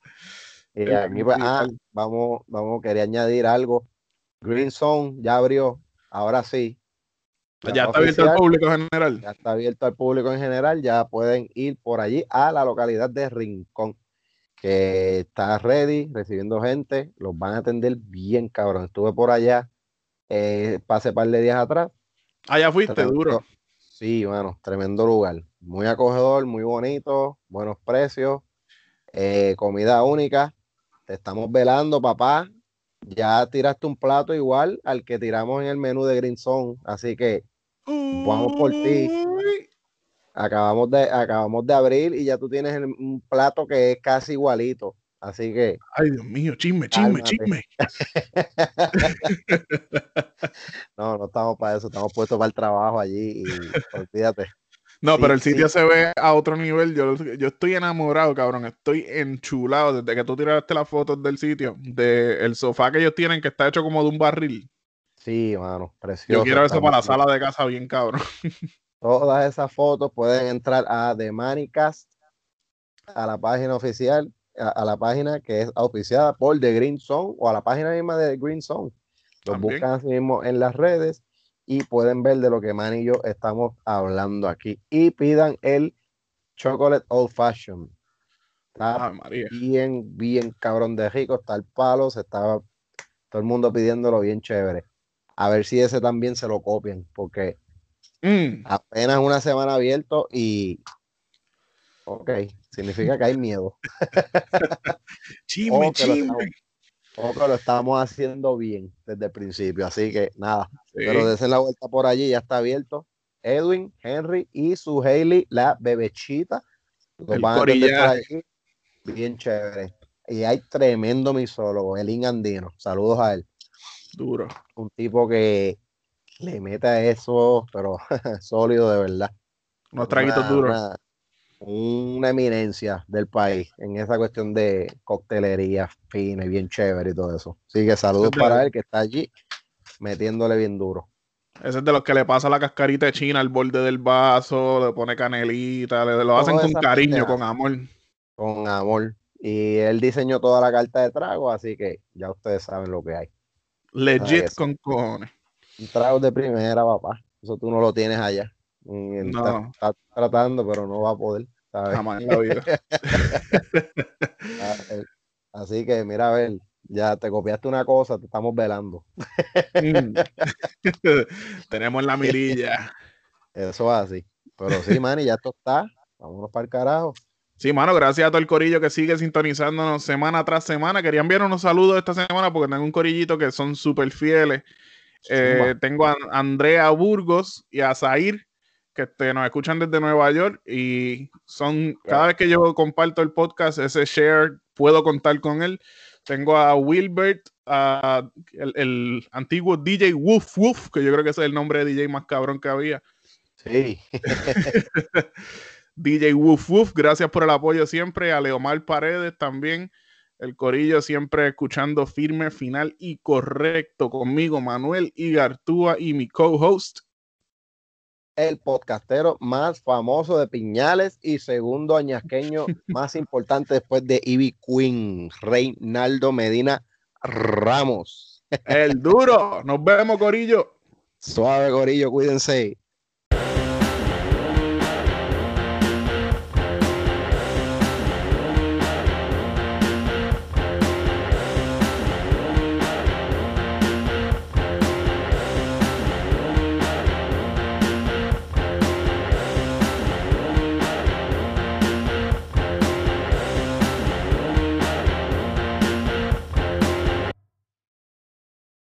Y 0.76 0.91
aquí, 0.91 1.24
pues, 1.24 1.36
ah, 1.41 1.68
vamos, 1.91 2.43
vamos, 2.47 2.82
quería 2.82 3.03
añadir 3.03 3.45
algo. 3.45 3.88
Green 4.39 4.72
Zone 4.72 5.18
ya 5.20 5.36
abrió, 5.36 5.82
ahora 6.10 6.43
sí. 6.43 6.80
Ya, 7.74 7.86
está 7.86 7.99
abierto 7.99 8.30
al 8.30 8.38
público 8.38 8.66
en 8.68 8.88
general. 8.89 9.20
Ya 9.20 9.32
está 9.32 9.51
abierto 9.51 9.86
al 9.88 9.95
público 9.95 10.32
en 10.32 10.39
general, 10.39 10.82
ya 10.82 11.05
pueden 11.05 11.49
ir 11.53 11.78
por 11.82 11.99
allí 11.99 12.24
a 12.30 12.53
la 12.53 12.64
localidad 12.64 13.10
de 13.10 13.30
Rincón, 13.30 13.97
que 14.62 15.20
está 15.20 15.57
ready, 15.57 16.10
recibiendo 16.12 16.62
gente, 16.62 17.12
los 17.18 17.38
van 17.38 17.53
a 17.53 17.57
atender 17.57 17.95
bien, 17.97 18.49
cabrón. 18.49 18.86
Estuve 18.86 19.14
por 19.14 19.32
allá, 19.32 19.70
eh, 20.28 20.80
pasé 20.86 21.14
par 21.14 21.28
de 21.28 21.41
días 21.41 21.57
atrás. 21.57 21.91
Allá 22.47 22.72
fuiste, 22.72 23.03
duro. 23.03 23.43
Sí, 23.78 24.26
bueno, 24.26 24.60
tremendo 24.62 25.05
lugar. 25.05 25.43
Muy 25.60 25.86
acogedor, 25.86 26.45
muy 26.45 26.64
bonito, 26.64 27.38
buenos 27.47 27.78
precios, 27.86 28.41
eh, 29.12 29.55
comida 29.57 30.03
única. 30.03 30.55
Te 31.05 31.16
estamos 31.16 31.51
velando, 31.51 32.01
papá. 32.01 32.49
Ya 33.01 33.45
tiraste 33.47 33.88
un 33.88 33.95
plato 33.95 34.34
igual 34.34 34.80
al 34.84 35.03
que 35.05 35.20
tiramos 35.20 35.62
en 35.62 35.68
el 35.70 35.78
menú 35.78 36.05
de 36.05 36.16
Green 36.18 36.38
Zone, 36.38 36.78
así 36.84 37.16
que 37.16 37.43
vamos 37.86 38.53
por 38.57 38.72
ti. 38.72 39.10
Acabamos 40.34 40.90
de, 40.90 41.10
acabamos 41.10 41.66
de 41.66 41.74
abrir 41.74 42.16
y 42.16 42.26
ya 42.26 42.38
tú 42.38 42.50
tienes 42.50 42.78
un 42.78 43.22
plato 43.28 43.68
que 43.68 43.94
es 43.94 43.98
casi 44.02 44.34
igualito. 44.34 44.96
Así 45.20 45.54
que. 45.54 45.78
Ay, 45.96 46.12
Dios 46.12 46.24
mío, 46.24 46.56
chisme, 46.56 46.88
chisme, 46.88 47.22
chisme. 47.24 47.64
no, 50.98 51.18
no 51.18 51.26
estamos 51.26 51.58
para 51.58 51.78
eso, 51.78 51.88
estamos 51.88 52.14
puestos 52.14 52.38
para 52.38 52.48
el 52.48 52.54
trabajo 52.54 53.00
allí 53.00 53.42
y 53.42 53.44
olvídate. 53.98 54.46
No, 55.02 55.18
pero 55.18 55.34
el 55.34 55.42
sitio 55.42 55.70
se 55.70 55.84
ve 55.84 56.12
a 56.16 56.34
otro 56.34 56.58
nivel. 56.58 56.94
Yo, 56.94 57.16
yo 57.16 57.48
estoy 57.48 57.76
enamorado, 57.76 58.36
cabrón. 58.36 58.66
Estoy 58.66 59.06
enchulado 59.08 60.02
desde 60.02 60.16
que 60.16 60.26
tú 60.26 60.36
tiraste 60.36 60.74
las 60.74 60.90
fotos 60.90 61.24
del 61.24 61.38
sitio, 61.38 61.76
del 61.80 62.56
sofá 62.56 62.92
que 62.92 63.00
ellos 63.00 63.16
tienen, 63.16 63.42
que 63.42 63.48
está 63.48 63.68
hecho 63.68 63.82
como 63.82 64.04
de 64.04 64.10
un 64.10 64.18
barril. 64.18 64.70
Sí, 65.16 65.56
mano, 65.58 65.96
precioso. 66.00 66.40
Yo 66.40 66.44
quiero 66.44 66.66
eso 66.66 66.82
para 66.82 66.98
la 66.98 67.04
sala 67.04 67.32
de 67.32 67.40
casa 67.40 67.66
bien, 67.66 67.88
cabrón. 67.88 68.22
Todas 69.00 69.50
esas 69.50 69.72
fotos 69.72 70.12
pueden 70.14 70.47
entrar 70.47 70.86
a 70.88 71.16
The 71.18 71.32
Manicast, 71.32 72.12
a 73.08 73.26
la 73.26 73.38
página 73.38 73.76
oficial, 73.76 74.34
a, 74.58 74.84
la 74.84 74.97
página 74.97 75.39
que 75.39 75.62
es 75.62 75.72
auspiciada 75.76 76.34
por 76.34 76.60
The 76.60 76.74
Green 76.74 77.00
Zone 77.00 77.36
o 77.38 77.50
a 77.50 77.54
la 77.54 77.62
página 77.62 77.91
misma 77.91 78.18
de 78.18 78.32
The 78.32 78.38
Green 78.38 78.62
Zone. 78.62 78.91
Los 79.45 79.60
buscan 79.60 79.91
así 79.91 80.08
mismo 80.08 80.43
en 80.43 80.60
las 80.60 80.76
redes 80.76 81.24
y 81.66 81.84
pueden 81.84 82.24
ver 82.24 82.38
de 82.38 82.50
lo 82.50 82.60
que 82.60 82.74
Man 82.74 83.00
y 83.00 83.06
yo 83.06 83.14
estamos 83.24 83.76
hablando 83.86 84.50
aquí. 84.50 84.82
Y 84.89 85.12
pidan 85.12 85.58
el 85.62 85.95
Chocolate 86.58 87.06
Old 87.08 87.32
Fashion. 87.32 87.89
Está 88.74 89.14
bien, 89.52 90.18
bien 90.18 90.54
cabrón 90.60 90.95
de 90.95 91.10
rico. 91.10 91.36
Está 91.36 91.56
el 91.56 91.64
palo, 91.64 92.10
se 92.10 92.22
estaba 92.22 92.62
todo 93.30 93.39
el 93.39 93.43
mundo 93.43 93.72
pidiéndolo 93.72 94.20
bien 94.20 94.41
chévere. 94.41 94.84
A 95.36 95.50
ver 95.50 95.64
si 95.64 95.80
ese 95.80 96.02
también 96.02 96.36
se 96.36 96.47
lo 96.47 96.62
copian, 96.62 97.08
porque 97.14 97.60
mm. 98.22 98.64
apenas 98.66 99.20
una 99.20 99.42
semana 99.42 99.76
abierto 99.76 100.28
y. 100.32 100.80
Ok, 102.06 102.32
significa 102.72 103.18
que 103.18 103.24
hay 103.26 103.38
miedo. 103.38 103.78
chisme, 105.46 105.92
chisme 105.94 106.50
que 107.34 107.48
lo 107.48 107.56
estamos 107.56 108.02
haciendo 108.02 108.58
bien 108.58 108.94
desde 109.06 109.26
el 109.26 109.32
principio. 109.32 109.86
Así 109.86 110.12
que 110.12 110.32
nada, 110.36 110.70
pero 110.94 111.26
desen 111.26 111.52
la 111.52 111.60
vuelta 111.60 111.88
por 111.88 112.06
allí, 112.06 112.30
ya 112.30 112.40
está 112.40 112.58
abierto. 112.58 113.06
Edwin, 113.42 113.94
Henry 114.04 114.48
y 114.52 114.76
su 114.76 115.02
Hailey, 115.02 115.46
la 115.50 115.78
bebechita. 115.80 116.64
Los 117.18 117.40
van 117.40 117.56
a 117.56 117.60
por 117.60 117.70
allí. 117.70 118.42
Bien 119.06 119.38
chévere. 119.38 119.94
Y 120.28 120.44
hay 120.44 120.62
tremendo 120.70 121.34
misólogo, 121.34 121.98
el 121.98 122.26
Andino. 122.26 122.72
Saludos 122.78 123.20
a 123.20 123.34
él. 123.34 123.48
Duro. 124.14 124.48
Un 124.76 124.90
tipo 124.90 125.28
que 125.28 125.78
le 126.40 126.60
mete 126.60 127.10
eso, 127.10 127.66
pero 127.72 127.98
sólido 128.42 128.92
de 128.92 129.00
verdad. 129.00 129.32
Unos 129.92 130.08
traguitos 130.08 130.48
duros 130.50 130.96
una 131.60 132.30
eminencia 132.30 133.04
del 133.08 133.28
país 133.28 133.72
en 133.78 133.98
esa 133.98 134.18
cuestión 134.18 134.54
de 134.54 134.98
coctelería 135.04 135.90
fina 136.08 136.46
y 136.46 136.48
bien 136.48 136.70
chévere 136.70 137.12
y 137.12 137.14
todo 137.14 137.36
eso. 137.36 137.58
Así 137.68 137.86
que 137.86 137.96
saludos 137.96 138.32
para 138.38 138.64
él 138.64 138.72
que 138.72 138.80
está 138.80 139.00
allí 139.00 139.32
metiéndole 140.00 140.56
bien 140.58 140.78
duro. 140.78 141.10
Ese 141.62 141.80
es 141.80 141.84
de 141.84 141.92
los 141.92 142.04
que 142.04 142.14
le 142.14 142.24
pasa 142.24 142.48
la 142.50 142.60
cascarita 142.60 143.08
de 143.08 143.12
china 143.12 143.42
al 143.42 143.50
borde 143.50 143.82
del 143.82 143.98
vaso, 143.98 144.86
le 144.86 144.94
pone 144.94 145.16
canelita, 145.18 146.06
le, 146.06 146.24
lo 146.24 146.38
hacen 146.38 146.58
con 146.58 146.72
cariño, 146.72 147.26
con 147.26 147.44
amor. 147.44 147.78
Con 148.36 148.68
amor. 148.68 149.16
Y 149.38 149.76
él 149.76 150.00
diseñó 150.00 150.40
toda 150.40 150.62
la 150.62 150.72
carta 150.72 151.02
de 151.02 151.12
trago, 151.12 151.52
así 151.52 151.76
que 151.76 151.98
ya 152.14 152.32
ustedes 152.32 152.64
saben 152.64 152.92
lo 152.92 153.04
que 153.04 153.16
hay. 153.16 153.28
Legit 153.92 154.54
con 154.56 154.76
cojones. 154.76 155.30
Un 155.80 155.88
trago 155.88 156.20
de 156.20 156.32
primera, 156.32 156.84
papá. 156.84 157.20
Eso 157.42 157.58
tú 157.58 157.72
no 157.72 157.80
lo 157.80 157.94
tienes 157.94 158.20
allá. 158.20 158.52
No. 158.82 159.72
Está, 159.72 159.94
tratando, 160.14 160.68
pero 160.68 160.88
no 160.88 161.02
va 161.02 161.12
a 161.12 161.18
poder. 161.18 161.48
Jamás 161.72 162.24
la 162.24 162.38
vida. 162.38 162.64
Ah, 164.62 165.62
así 165.62 165.86
que, 165.86 166.04
mira, 166.04 166.30
a 166.30 166.34
ver, 166.34 166.54
ya 166.84 167.16
te 167.18 167.30
copiaste 167.30 167.68
una 167.68 167.86
cosa, 167.86 168.18
te 168.18 168.26
estamos 168.26 168.56
velando. 168.56 169.06
Mm. 169.74 170.14
Tenemos 171.70 172.04
la 172.04 172.18
mirilla. 172.18 172.94
Eso 173.54 173.94
es 173.94 174.00
así. 174.00 174.26
Pero 174.58 174.82
sí, 174.84 175.00
man, 175.00 175.20
y 175.20 175.26
ya 175.26 175.36
esto 175.36 175.54
está. 175.58 175.86
Vámonos 176.18 176.50
para 176.52 176.64
el 176.64 176.70
carajo. 176.70 177.14
Sí, 177.58 177.74
mano, 177.74 177.94
gracias 177.94 178.28
a 178.28 178.32
todo 178.32 178.40
el 178.40 178.48
corillo 178.48 178.80
que 178.80 178.90
sigue 178.90 179.18
sintonizándonos 179.18 180.04
semana 180.04 180.44
tras 180.46 180.64
semana. 180.64 181.02
Quería 181.02 181.22
enviar 181.22 181.44
unos 181.44 181.62
saludos 181.62 181.98
esta 181.98 182.14
semana 182.14 182.52
porque 182.52 182.72
tengo 182.72 182.84
un 182.84 182.92
corillito 182.92 183.38
que 183.38 183.52
son 183.52 183.76
súper 183.76 184.12
fieles. 184.12 184.64
Eh, 185.30 185.76
tengo 185.82 186.08
a 186.08 186.16
Andrea 186.32 186.90
Burgos 186.92 187.66
y 187.70 187.82
a 187.82 187.94
Zair 187.94 188.48
que 189.00 189.04
este, 189.04 189.34
nos 189.34 189.46
escuchan 189.46 189.80
desde 189.80 190.00
Nueva 190.00 190.30
York 190.32 190.62
y 190.66 191.30
son, 191.46 191.98
cada 192.04 192.28
vez 192.28 192.36
que 192.36 192.50
yo 192.50 192.74
comparto 192.74 193.22
el 193.22 193.32
podcast, 193.32 193.80
ese 193.80 194.06
share, 194.06 194.58
puedo 194.74 195.04
contar 195.04 195.40
con 195.40 195.64
él. 195.64 195.80
Tengo 196.26 196.58
a 196.58 196.76
Wilbert, 196.76 197.42
a 197.66 198.30
el, 198.54 199.26
antiguo 199.32 199.78
DJ 199.78 200.14
Woof 200.14 200.58
Woof, 200.58 200.90
que 200.90 201.04
yo 201.04 201.12
creo 201.12 201.24
que 201.24 201.30
ese 201.30 201.42
es 201.42 201.46
el 201.46 201.54
nombre 201.54 201.80
de 201.80 201.94
DJ 201.94 202.08
más 202.10 202.26
cabrón 202.26 202.60
que 202.60 202.70
había. 202.70 203.02
Sí. 203.56 204.00
DJ 205.96 206.34
Woof 206.34 206.70
Woof, 206.70 206.94
gracias 206.94 207.30
por 207.30 207.44
el 207.44 207.50
apoyo 207.50 207.86
siempre. 207.86 208.32
A 208.32 208.42
Leomar 208.42 208.84
Paredes 208.84 209.38
también. 209.38 209.92
El 210.40 210.56
Corillo 210.56 211.02
siempre 211.02 211.48
escuchando 211.48 212.08
firme, 212.08 212.50
final 212.50 212.96
y 212.98 213.18
correcto 213.18 214.10
conmigo, 214.10 214.62
Manuel 214.62 215.12
Igartúa 215.16 215.98
y 216.00 216.14
mi 216.14 216.28
co-host 216.28 217.00
el 218.48 218.58
podcastero 218.58 219.36
más 219.42 219.82
famoso 219.82 220.40
de 220.40 220.48
Piñales 220.48 221.20
y 221.22 221.40
segundo 221.40 221.98
añasqueño 221.98 222.68
más 222.88 223.16
importante 223.18 223.74
después 223.74 224.06
de 224.06 224.22
Ivy 224.24 224.58
Queen, 224.66 225.30
Reinaldo 225.42 226.32
Medina 226.32 226.86
Ramos. 227.22 228.46
El 228.64 229.02
duro. 229.02 229.62
Nos 229.66 229.84
vemos, 229.84 230.18
Corillo. 230.18 230.74
Suave, 231.18 231.70
Corillo, 231.70 232.10
cuídense. 232.12 232.78